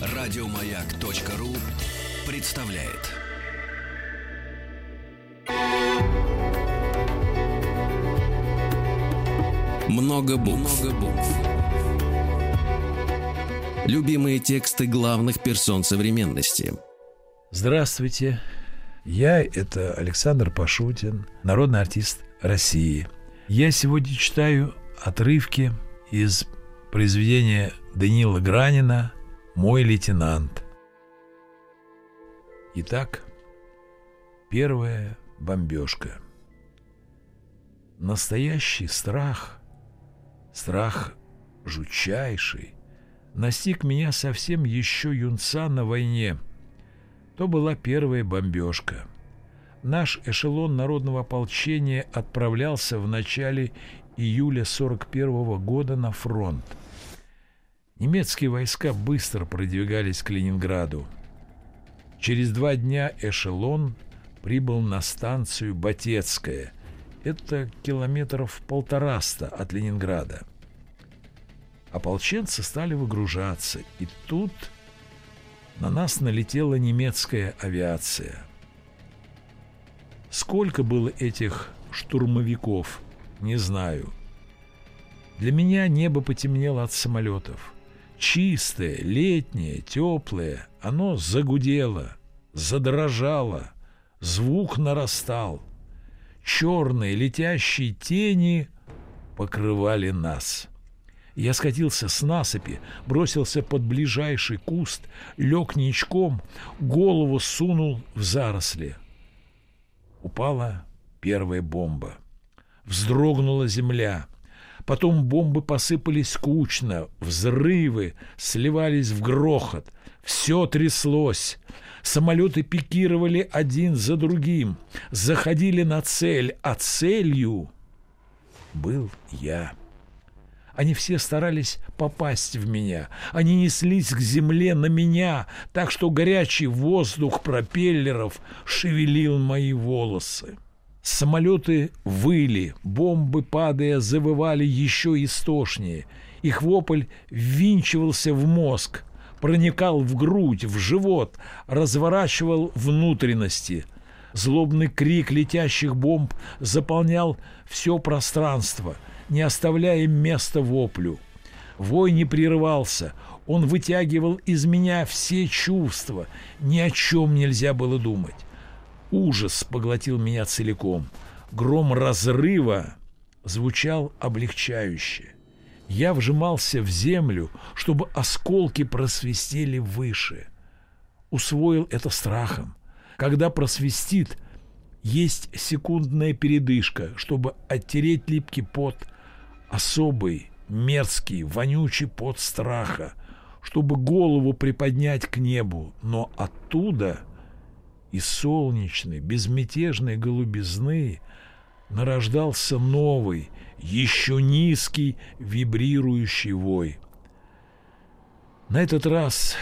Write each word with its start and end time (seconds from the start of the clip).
Радиомаяк.ру 0.00 1.54
представляет. 2.26 3.12
Много 9.88 10.36
букв. 10.36 10.82
Много 10.82 10.94
букв. 10.96 11.28
Любимые 13.86 14.38
тексты 14.38 14.86
главных 14.86 15.42
персон 15.42 15.82
современности. 15.82 16.74
Здравствуйте. 17.50 18.38
Я– 19.06 19.42
это 19.42 19.94
Александр 19.94 20.50
Пашутин, 20.50 21.26
народный 21.42 21.80
артист 21.80 22.20
России. 22.42 23.08
Я 23.48 23.70
сегодня 23.70 24.14
читаю 24.14 24.74
отрывки 25.02 25.72
из 26.10 26.46
произведения 26.90 27.72
Данила 27.94 28.40
Гранина 28.40 29.12
«Мой 29.54 29.82
лейтенант». 29.82 30.64
Итак, 32.74 33.24
первая 34.50 35.18
бомбежка. 35.38 36.20
Настоящий 37.98 38.86
страх, 38.86 39.60
страх 40.52 41.14
жутчайший, 41.64 42.74
настиг 43.34 43.84
меня 43.84 44.12
совсем 44.12 44.64
еще 44.64 45.14
юнца 45.14 45.68
на 45.68 45.84
войне. 45.84 46.38
То 47.36 47.48
была 47.48 47.74
первая 47.74 48.24
бомбежка. 48.24 49.06
Наш 49.82 50.20
эшелон 50.24 50.76
народного 50.76 51.20
ополчения 51.20 52.06
отправлялся 52.12 52.98
в 52.98 53.06
начале 53.06 53.72
июля 54.18 54.64
41 54.64 55.28
-го 55.28 55.58
года 55.58 55.96
на 55.96 56.10
фронт. 56.10 56.64
Немецкие 57.98 58.50
войска 58.50 58.92
быстро 58.92 59.44
продвигались 59.44 60.22
к 60.22 60.30
Ленинграду. 60.30 61.06
Через 62.20 62.50
два 62.50 62.74
дня 62.74 63.12
эшелон 63.20 63.94
прибыл 64.42 64.80
на 64.80 65.00
станцию 65.00 65.74
Батецкая. 65.74 66.72
Это 67.22 67.70
километров 67.82 68.60
полтораста 68.66 69.46
от 69.46 69.72
Ленинграда. 69.72 70.42
Ополченцы 71.92 72.62
стали 72.62 72.94
выгружаться, 72.94 73.80
и 74.00 74.08
тут 74.26 74.52
на 75.78 75.90
нас 75.90 76.20
налетела 76.20 76.74
немецкая 76.74 77.54
авиация. 77.60 78.38
Сколько 80.30 80.82
было 80.82 81.08
этих 81.18 81.70
штурмовиков, 81.92 83.00
не 83.40 83.56
знаю. 83.56 84.12
Для 85.38 85.52
меня 85.52 85.88
небо 85.88 86.20
потемнело 86.20 86.82
от 86.82 86.92
самолетов– 86.92 87.72
чистое, 88.18 88.96
летнее, 88.98 89.80
теплое, 89.80 90.66
оно 90.80 91.16
загудело, 91.16 92.16
задрожало, 92.52 93.70
звук 94.20 94.78
нарастал. 94.78 95.62
Черные 96.44 97.14
летящие 97.14 97.92
тени 97.92 98.68
покрывали 99.36 100.10
нас. 100.10 100.68
Я 101.34 101.52
скатился 101.52 102.08
с 102.08 102.22
насыпи, 102.22 102.80
бросился 103.06 103.62
под 103.62 103.82
ближайший 103.82 104.56
куст, 104.56 105.02
лег 105.36 105.76
ничком, 105.76 106.42
голову 106.80 107.38
сунул 107.38 108.00
в 108.14 108.22
заросли. 108.22 108.96
Упала 110.22 110.84
первая 111.20 111.62
бомба. 111.62 112.16
Вздрогнула 112.88 113.68
земля— 113.68 114.26
Потом 114.88 115.22
бомбы 115.22 115.60
посыпались 115.60 116.38
кучно, 116.38 117.08
взрывы 117.20 118.14
сливались 118.38 119.10
в 119.10 119.20
грохот. 119.20 119.92
Все 120.22 120.64
тряслось. 120.64 121.58
Самолеты 122.02 122.62
пикировали 122.62 123.46
один 123.52 123.96
за 123.96 124.16
другим, 124.16 124.78
заходили 125.10 125.82
на 125.82 126.00
цель, 126.00 126.56
а 126.62 126.74
целью 126.74 127.70
был 128.72 129.10
я. 129.30 129.72
Они 130.72 130.94
все 130.94 131.18
старались 131.18 131.80
попасть 131.98 132.56
в 132.56 132.66
меня. 132.66 133.10
Они 133.32 133.56
неслись 133.56 134.08
к 134.08 134.20
земле 134.20 134.74
на 134.74 134.86
меня, 134.86 135.48
так 135.74 135.90
что 135.90 136.08
горячий 136.08 136.66
воздух 136.66 137.42
пропеллеров 137.42 138.40
шевелил 138.64 139.36
мои 139.36 139.74
волосы. 139.74 140.56
Самолеты 141.10 141.90
выли, 142.04 142.74
бомбы, 142.84 143.42
падая, 143.42 143.98
завывали 143.98 144.62
еще 144.62 145.20
истошнее. 145.24 146.04
Их 146.42 146.60
вопль 146.60 147.04
ввинчивался 147.30 148.34
в 148.34 148.46
мозг, 148.46 149.04
проникал 149.40 150.00
в 150.00 150.14
грудь, 150.14 150.64
в 150.64 150.78
живот, 150.78 151.36
разворачивал 151.66 152.72
внутренности. 152.74 153.86
Злобный 154.34 154.88
крик 154.88 155.30
летящих 155.30 155.96
бомб 155.96 156.34
заполнял 156.60 157.38
все 157.66 157.98
пространство, 157.98 158.94
не 159.30 159.40
оставляя 159.40 160.06
места 160.06 160.60
воплю. 160.60 161.18
Вой 161.78 162.12
не 162.12 162.26
прерывался, 162.26 163.14
он 163.46 163.66
вытягивал 163.66 164.34
из 164.44 164.66
меня 164.66 165.06
все 165.06 165.48
чувства, 165.48 166.26
ни 166.60 166.78
о 166.78 166.90
чем 166.90 167.34
нельзя 167.34 167.72
было 167.72 167.98
думать. 167.98 168.36
Ужас 169.10 169.64
поглотил 169.64 170.18
меня 170.18 170.44
целиком. 170.44 171.08
Гром 171.52 171.92
разрыва 171.92 172.94
звучал 173.44 174.12
облегчающе. 174.20 175.34
Я 175.88 176.12
вжимался 176.12 176.82
в 176.82 176.88
землю, 176.88 177.50
чтобы 177.74 178.08
осколки 178.14 178.84
просвистели 178.84 179.78
выше. 179.78 180.48
Усвоил 181.30 181.88
это 181.90 182.10
страхом. 182.10 182.74
Когда 183.16 183.48
просвистит, 183.48 184.36
есть 185.02 185.48
секундная 185.58 186.34
передышка, 186.34 187.12
чтобы 187.16 187.54
оттереть 187.68 188.28
липкий 188.28 188.62
пот, 188.62 188.96
особый, 189.70 190.50
мерзкий, 190.68 191.42
вонючий 191.42 192.06
пот 192.06 192.38
страха, 192.38 193.14
чтобы 193.62 193.96
голову 193.96 194.52
приподнять 194.52 195.26
к 195.26 195.38
небу, 195.38 195.94
но 196.02 196.30
оттуда 196.36 197.20
из 198.12 198.26
солнечной, 198.26 199.20
безмятежной 199.20 200.16
голубизны 200.16 201.20
нарождался 201.90 202.78
новый, 202.78 203.50
еще 203.78 204.42
низкий, 204.42 205.16
вибрирующий 205.38 206.52
вой. 206.52 206.98
На 208.68 208.82
этот 208.82 209.06
раз 209.06 209.56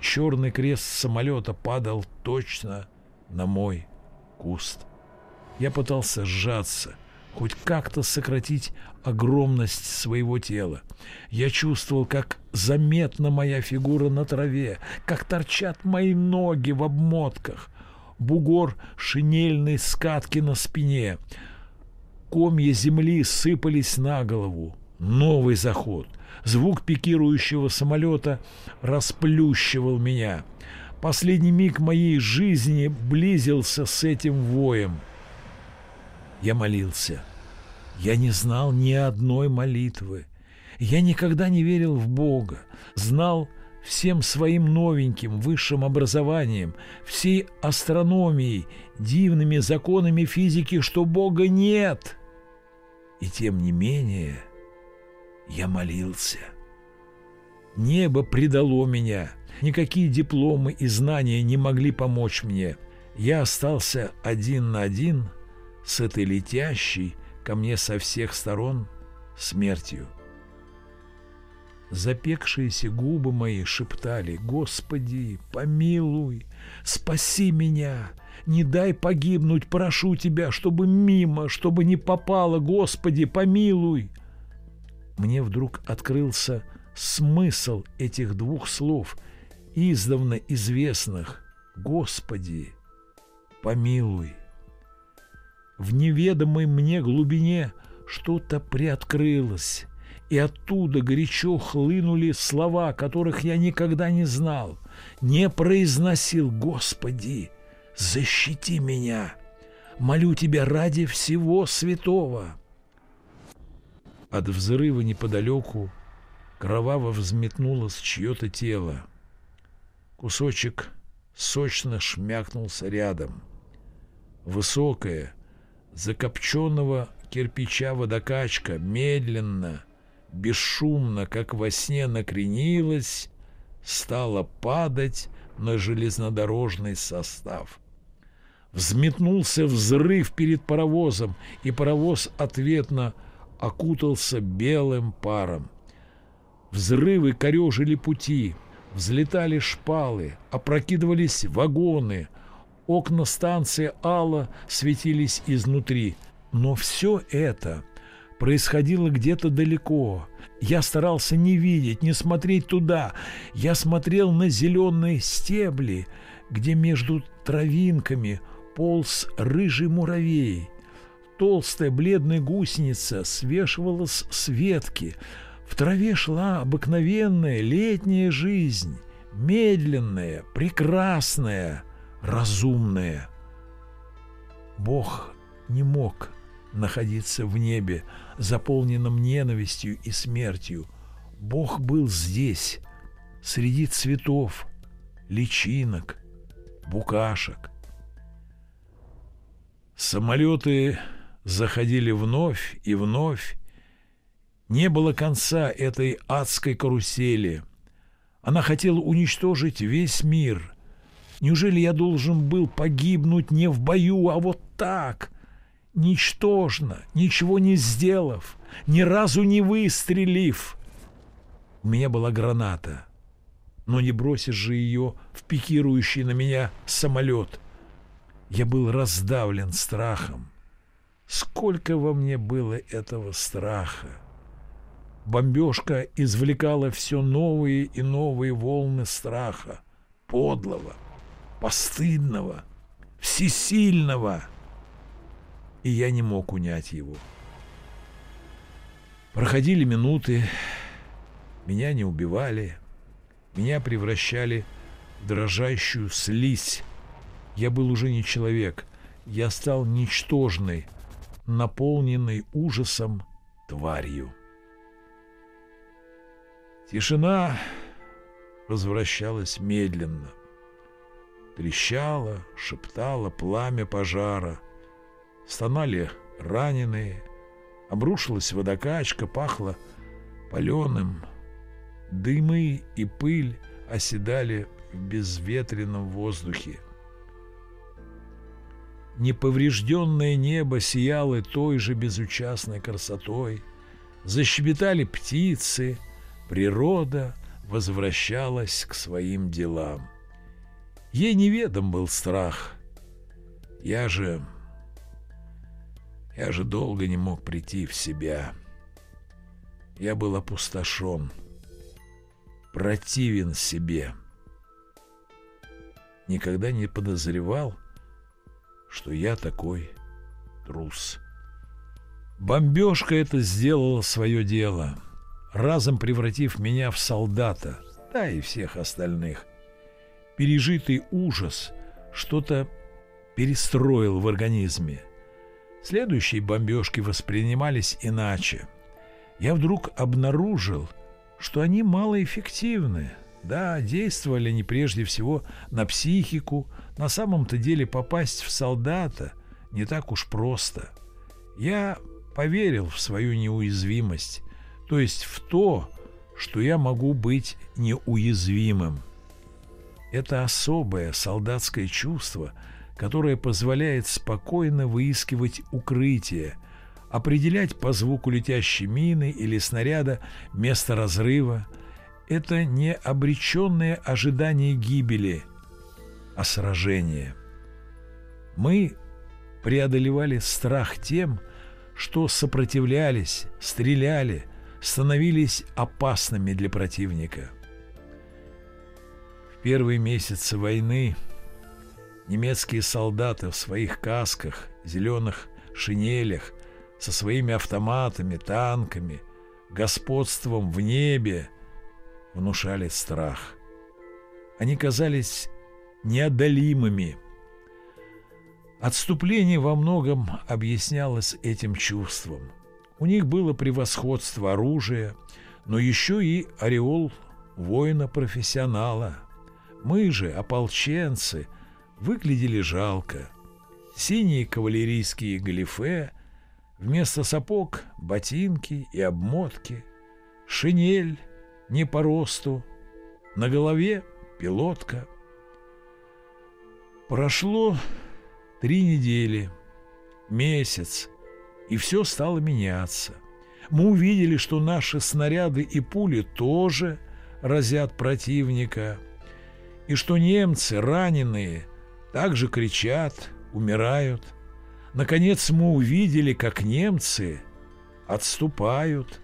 черный 0.00 0.50
крест 0.50 0.84
самолета 0.84 1.52
падал 1.52 2.04
точно 2.22 2.88
на 3.28 3.46
мой 3.46 3.86
куст. 4.38 4.86
Я 5.58 5.70
пытался 5.70 6.24
сжаться— 6.24 6.94
хоть 7.36 7.54
как-то 7.64 8.02
сократить 8.02 8.72
огромность 9.04 9.84
своего 9.84 10.38
тела. 10.38 10.80
Я 11.28 11.50
чувствовал, 11.50 12.06
как 12.06 12.38
заметна 12.52 13.28
моя 13.28 13.60
фигура 13.60 14.08
на 14.08 14.24
траве, 14.24 14.78
как 15.04 15.24
торчат 15.24 15.84
мои 15.84 16.14
ноги 16.14 16.72
в 16.72 16.82
обмотках, 16.82 17.68
бугор 18.18 18.76
шинельной 18.96 19.78
скатки 19.78 20.38
на 20.38 20.54
спине. 20.54 21.18
Комья 22.30 22.72
земли 22.72 23.22
сыпались 23.22 23.98
на 23.98 24.24
голову. 24.24 24.74
Новый 24.98 25.56
заход. 25.56 26.08
Звук 26.44 26.82
пикирующего 26.82 27.68
самолета 27.68 28.40
расплющивал 28.80 29.98
меня. 29.98 30.42
Последний 31.02 31.50
миг 31.50 31.80
моей 31.80 32.18
жизни 32.18 32.88
близился 32.88 33.84
с 33.84 34.04
этим 34.04 34.40
воем— 34.42 35.00
я 36.46 36.54
молился. 36.54 37.22
Я 37.98 38.14
не 38.14 38.30
знал 38.30 38.70
ни 38.70 38.92
одной 38.92 39.48
молитвы. 39.48 40.26
Я 40.78 41.00
никогда 41.00 41.48
не 41.48 41.64
верил 41.64 41.96
в 41.96 42.06
Бога. 42.06 42.60
Знал 42.94 43.48
всем 43.82 44.22
своим 44.22 44.72
новеньким 44.72 45.40
высшим 45.40 45.84
образованием, 45.84 46.74
всей 47.04 47.46
астрономией, 47.62 48.66
дивными 48.98 49.58
законами 49.58 50.24
физики, 50.24 50.80
что 50.80 51.04
Бога 51.04 51.48
нет. 51.48 52.16
И 53.20 53.28
тем 53.28 53.58
не 53.58 53.72
менее 53.72 54.36
я 55.48 55.66
молился. 55.66 56.38
Небо 57.76 58.22
предало 58.22 58.86
меня. 58.86 59.32
Никакие 59.62 60.08
дипломы 60.08 60.76
и 60.78 60.86
знания 60.86 61.42
не 61.42 61.56
могли 61.56 61.90
помочь 61.90 62.44
мне. 62.44 62.76
Я 63.16 63.42
остался 63.42 64.12
один 64.22 64.70
на 64.70 64.82
один 64.82 65.28
с 65.86 66.00
этой 66.00 66.24
летящей 66.24 67.14
ко 67.44 67.54
мне 67.54 67.76
со 67.76 67.98
всех 67.98 68.34
сторон 68.34 68.88
смертью. 69.38 70.06
Запекшиеся 71.90 72.90
губы 72.90 73.32
мои 73.32 73.62
шептали 73.62 74.36
«Господи, 74.36 75.38
помилуй, 75.52 76.44
спаси 76.84 77.52
меня, 77.52 78.10
не 78.44 78.64
дай 78.64 78.92
погибнуть, 78.92 79.68
прошу 79.68 80.16
Тебя, 80.16 80.50
чтобы 80.50 80.88
мимо, 80.88 81.48
чтобы 81.48 81.84
не 81.84 81.96
попало, 81.96 82.58
Господи, 82.58 83.24
помилуй!» 83.24 84.10
мне 85.18 85.42
вдруг 85.42 85.80
открылся 85.86 86.62
смысл 86.94 87.84
этих 87.98 88.34
двух 88.34 88.68
слов, 88.68 89.16
издавна 89.74 90.34
известных 90.34 91.42
«Господи, 91.76 92.72
помилуй». 93.62 94.34
В 95.78 95.94
неведомой 95.94 96.66
мне 96.66 97.02
глубине 97.02 97.72
что-то 98.06 98.60
приоткрылось, 98.60 99.86
и 100.30 100.38
оттуда 100.38 101.02
горячо 101.02 101.58
хлынули 101.58 102.32
слова, 102.32 102.92
которых 102.92 103.40
я 103.40 103.56
никогда 103.56 104.10
не 104.10 104.24
знал, 104.24 104.78
не 105.20 105.50
произносил 105.50 106.50
«Господи, 106.50 107.50
защити 107.96 108.78
меня! 108.78 109.34
Молю 109.98 110.34
Тебя 110.34 110.64
ради 110.64 111.04
всего 111.06 111.66
святого!» 111.66 112.56
От 114.30 114.48
взрыва 114.48 115.00
неподалеку 115.00 115.90
кроваво 116.58 117.10
взметнулось 117.10 117.96
чье-то 117.96 118.48
тело. 118.48 119.06
Кусочек 120.16 120.90
сочно 121.34 122.00
шмякнулся 122.00 122.88
рядом. 122.88 123.42
Высокая, 124.44 125.35
закопченного 125.96 127.08
кирпича 127.30 127.94
водокачка 127.94 128.78
медленно, 128.78 129.84
бесшумно, 130.32 131.26
как 131.26 131.54
во 131.54 131.70
сне 131.70 132.06
накренилась, 132.06 133.30
стала 133.82 134.42
падать 134.42 135.28
на 135.58 135.78
железнодорожный 135.78 136.96
состав. 136.96 137.80
Взметнулся 138.72 139.64
взрыв 139.64 140.32
перед 140.32 140.62
паровозом, 140.62 141.34
и 141.62 141.70
паровоз 141.70 142.30
ответно 142.36 143.14
окутался 143.58 144.40
белым 144.40 145.12
паром. 145.12 145.70
Взрывы 146.72 147.32
корежили 147.32 147.94
пути, 147.94 148.54
взлетали 148.92 149.58
шпалы, 149.60 150.36
опрокидывались 150.50 151.46
вагоны, 151.46 152.28
окна 152.86 153.24
станции 153.24 153.92
Алла 154.02 154.48
светились 154.68 155.42
изнутри. 155.46 156.16
Но 156.52 156.74
все 156.74 157.22
это 157.30 157.84
происходило 158.38 159.10
где-то 159.10 159.50
далеко. 159.50 160.28
Я 160.60 160.82
старался 160.82 161.36
не 161.36 161.56
видеть, 161.56 162.02
не 162.02 162.12
смотреть 162.12 162.66
туда. 162.66 163.12
Я 163.54 163.74
смотрел 163.74 164.32
на 164.32 164.48
зеленые 164.48 165.20
стебли, 165.20 166.06
где 166.50 166.74
между 166.74 167.22
травинками 167.44 168.40
полз 168.74 169.26
рыжий 169.36 169.88
муравей. 169.88 170.68
Толстая 171.38 171.90
бледная 171.90 172.40
гусеница 172.40 173.24
свешивалась 173.24 174.24
с 174.30 174.48
ветки. 174.48 175.16
В 175.66 175.74
траве 175.74 176.14
шла 176.14 176.60
обыкновенная 176.60 177.60
летняя 177.60 178.30
жизнь, 178.30 178.96
медленная, 179.34 180.44
прекрасная, 180.54 181.82
разумная. 182.22 183.28
Бог 184.78 185.34
не 185.68 185.82
мог 185.82 186.30
находиться 186.72 187.46
в 187.46 187.56
небе, 187.56 188.04
заполненном 188.38 189.20
ненавистью 189.22 189.98
и 190.02 190.10
смертью. 190.10 190.86
Бог 191.38 191.80
был 191.80 192.08
здесь, 192.08 192.80
среди 193.42 193.86
цветов, 193.86 194.66
личинок, 195.28 196.16
букашек. 196.88 197.70
Самолеты 199.96 200.98
заходили 201.44 202.10
вновь 202.10 202.78
и 202.84 202.94
вновь. 202.94 203.56
Не 204.68 204.88
было 204.88 205.12
конца 205.12 205.70
этой 205.70 206.18
адской 206.28 206.74
карусели. 206.74 207.62
Она 208.42 208.62
хотела 208.62 208.98
уничтожить 208.98 209.80
весь 209.80 210.22
мир. 210.22 210.75
Неужели 211.40 211.80
я 211.80 211.92
должен 211.92 212.48
был 212.48 212.66
погибнуть 212.66 213.50
не 213.50 213.68
в 213.68 213.80
бою, 213.80 214.28
а 214.28 214.38
вот 214.38 214.60
так, 214.76 215.30
ничтожно, 215.94 216.98
ничего 217.14 217.58
не 217.58 217.76
сделав, 217.76 218.56
ни 218.86 219.00
разу 219.02 219.42
не 219.42 219.60
выстрелив. 219.60 220.76
У 221.82 221.88
меня 221.88 222.08
была 222.08 222.30
граната, 222.30 223.06
но 223.86 224.00
не 224.00 224.12
бросишь 224.12 224.54
же 224.54 224.74
ее 224.74 225.14
в 225.32 225.42
пикирующий 225.44 226.24
на 226.24 226.32
меня 226.32 226.70
самолет. 226.86 227.60
Я 228.48 228.64
был 228.64 228.90
раздавлен 228.90 229.72
страхом. 229.72 230.50
Сколько 231.26 231.96
во 231.96 232.14
мне 232.14 232.38
было 232.38 232.74
этого 232.74 233.32
страха! 233.32 234.08
Бомбежка 235.24 236.06
извлекала 236.14 236.92
все 236.92 237.20
новые 237.20 237.86
и 237.86 238.00
новые 238.00 238.52
волны 238.52 239.04
страха, 239.04 239.80
подлого, 240.28 240.94
постыдного, 241.60 242.64
всесильного— 243.20 244.44
и 245.86 245.90
я 245.90 246.10
не 246.10 246.20
мог 246.20 246.52
унять 246.52 246.92
его. 246.92 247.14
Проходили 249.32 249.84
минуты, 249.84 250.42
меня 251.64 251.92
не 251.92 252.04
убивали, 252.04 252.76
меня 253.54 253.80
превращали 253.80 254.64
в 255.22 255.28
дрожащую 255.28 256.08
слизь. 256.08 256.82
Я 257.54 257.70
был 257.70 257.88
уже 257.88 258.10
не 258.10 258.24
человек, 258.24 258.84
я 259.26 259.48
стал 259.50 259.84
ничтожной, 259.84 260.86
наполненной 261.46 262.44
ужасом 262.52 263.22
тварью. 263.68 264.34
Тишина 266.90 267.56
возвращалась 268.66 269.60
медленно. 269.60 270.32
Трещало, 271.56 272.44
шептало 272.56 273.30
пламя 273.30 273.86
пожара— 273.86 274.60
Стонали 275.46 276.10
раненые, 276.40 277.22
обрушилась 277.88 278.52
водокачка, 278.52 279.26
пахло 279.26 279.76
паленым. 280.50 281.24
Дымы 282.10 282.82
и 282.96 283.04
пыль 283.04 283.58
оседали 283.88 284.66
в 284.92 284.96
безветренном 284.96 286.08
воздухе. 286.10 286.80
Неповрежденное 289.18 290.36
небо 290.36 290.80
сияло 290.80 291.40
той 291.42 291.78
же 291.78 291.94
безучастной 291.94 292.80
красотой. 292.80 293.62
Защебетали 294.24 295.04
птицы, 295.04 295.96
природа 296.48 297.34
возвращалась 297.64 298.84
к 298.84 298.94
своим 298.94 299.50
делам. 299.50 300.08
Ей 301.16 301.34
неведом 301.34 301.90
был 301.90 302.08
страх. 302.08 302.72
Я 303.80 304.06
же 304.06 304.44
я 306.36 306.52
же 306.52 306.62
долго 306.62 307.06
не 307.06 307.16
мог 307.16 307.42
прийти 307.42 307.86
в 307.86 307.94
себя. 307.94 308.52
Я 309.98 310.14
был 310.14 310.36
опустошен, 310.36 311.32
противен 312.74 313.54
себе. 313.54 314.12
Никогда 316.28 316.70
не 316.70 316.86
подозревал, 316.86 317.74
что 318.90 319.10
я 319.10 319.36
такой 319.36 319.88
трус. 320.66 321.18
Бомбежка 322.38 323.14
это 323.14 323.40
сделала 323.40 324.02
свое 324.02 324.44
дело, 324.44 324.98
разом 325.54 325.96
превратив 325.96 326.58
меня 326.58 326.90
в 326.90 326.98
солдата, 326.98 327.78
да 328.12 328.28
и 328.28 328.42
всех 328.42 328.76
остальных. 328.76 329.46
Пережитый 330.36 331.02
ужас 331.10 331.72
что-то 332.12 332.68
перестроил 333.36 334.20
в 334.20 334.28
организме– 334.28 335.02
Следующие 335.86 336.40
бомбежки 336.40 336.98
воспринимались 336.98 337.96
иначе. 338.00 338.66
Я 339.38 339.54
вдруг 339.54 339.90
обнаружил, 339.96 340.88
что 341.38 341.60
они 341.60 341.84
малоэффективны. 341.84 343.12
Да, 343.44 343.80
действовали 343.80 344.48
они 344.48 344.64
прежде 344.64 345.04
всего 345.04 345.44
на 345.70 345.86
психику. 345.86 346.66
На 346.98 347.08
самом-то 347.08 347.56
деле 347.56 347.86
попасть 347.86 348.42
в 348.42 348.50
солдата 348.50 349.32
не 349.70 349.84
так 349.84 350.10
уж 350.10 350.26
просто. 350.26 350.90
Я 351.56 351.98
поверил 352.34 352.88
в 352.88 352.98
свою 353.00 353.34
неуязвимость, 353.34 354.42
то 354.88 354.98
есть 354.98 355.22
в 355.22 355.38
то, 355.38 355.88
что 356.36 356.60
я 356.60 356.78
могу 356.78 357.14
быть 357.14 357.56
неуязвимым. 357.76 358.98
Это 360.16 360.44
особое 360.44 361.12
солдатское 361.12 361.86
чувство– 361.86 362.52
которая 362.96 363.36
позволяет 363.36 364.06
спокойно 364.06 364.86
выискивать 364.86 365.60
укрытие, 365.70 366.56
определять 367.10 367.78
по 367.78 367.92
звуку 367.92 368.30
летящей 368.30 368.86
мины 368.86 369.30
или 369.30 369.58
снаряда 369.58 370.20
место 370.52 370.96
разрыва. 370.96 371.66
Это 372.28 372.64
не 372.64 372.92
обреченное 372.94 373.96
ожидание 373.96 374.74
гибели, 374.74 375.44
а 376.36 376.42
сражение. 376.42 377.34
Мы 378.56 378.96
преодолевали 379.62 380.38
страх 380.38 380.98
тем, 380.98 381.40
что 381.94 382.28
сопротивлялись, 382.28 383.46
стреляли, 383.60 384.46
становились 384.80 385.64
опасными 385.76 386.52
для 386.52 386.68
противника. 386.68 387.50
Первые 389.66 389.98
месяцы 389.98 390.56
войны 390.56 391.16
немецкие 392.28 392.82
солдаты 392.82 393.50
в 393.50 393.56
своих 393.56 393.98
касках, 393.98 394.68
зеленых 394.84 395.48
шинелях, 395.74 396.52
со 397.00 397.10
своими 397.10 397.52
автоматами, 397.52 398.36
танками, 398.36 399.20
господством 399.70 400.70
в 400.70 400.80
небе 400.80 401.50
внушали 402.32 402.86
страх. 402.86 403.56
Они 404.60 404.76
казались 404.76 405.48
неодолимыми. 406.04 407.18
Отступление 408.80 409.58
во 409.58 409.74
многом 409.74 410.28
объяснялось 410.46 411.38
этим 411.42 411.74
чувством. 411.74 412.52
У 413.00 413.06
них 413.06 413.26
было 413.26 413.52
превосходство 413.52 414.52
оружия, 414.52 415.16
но 415.64 415.80
еще 415.80 416.24
и 416.24 416.46
ореол 416.60 417.10
воина-профессионала. 417.56 419.25
Мы 419.84 420.10
же, 420.10 420.32
ополченцы, 420.32 421.48
выглядели 421.98 422.60
жалко. 422.60 423.30
Синие 423.96 424.46
кавалерийские 424.46 425.38
галифе, 425.38 426.12
вместо 426.78 427.22
сапог– 427.22 427.82
ботинки 427.98 428.86
и 428.92 429.00
обмотки, 429.00 429.84
шинель 430.46 431.18
не 431.68 431.86
по 431.86 432.02
росту, 432.02 432.64
на 433.36 433.48
голове– 433.48 434.04
пилотка. 434.38 435.08
Прошло 437.08 437.76
три 438.60 438.82
недели, 438.82 439.50
месяц– 440.28 441.08
и 441.68 441.76
все 441.76 442.04
стало 442.04 442.38
меняться. 442.38 443.14
Мы 443.70 443.90
увидели, 443.90 444.36
что 444.36 444.60
наши 444.60 445.00
снаряды 445.00 445.62
и 445.62 445.80
пули 445.80 446.22
тоже 446.22 446.98
разят 447.42 447.96
противника, 447.96 448.98
и 449.88 449.94
что 449.94 450.18
немцы, 450.18 450.80
раненые, 450.80 451.66
также 452.12 452.48
кричат, 452.48 453.30
умирают. 453.52 454.22
Наконец 454.94 455.50
мы 455.50 455.72
увидели, 455.72 456.32
как 456.32 456.62
немцы 456.62 457.40
отступают. 458.06 459.20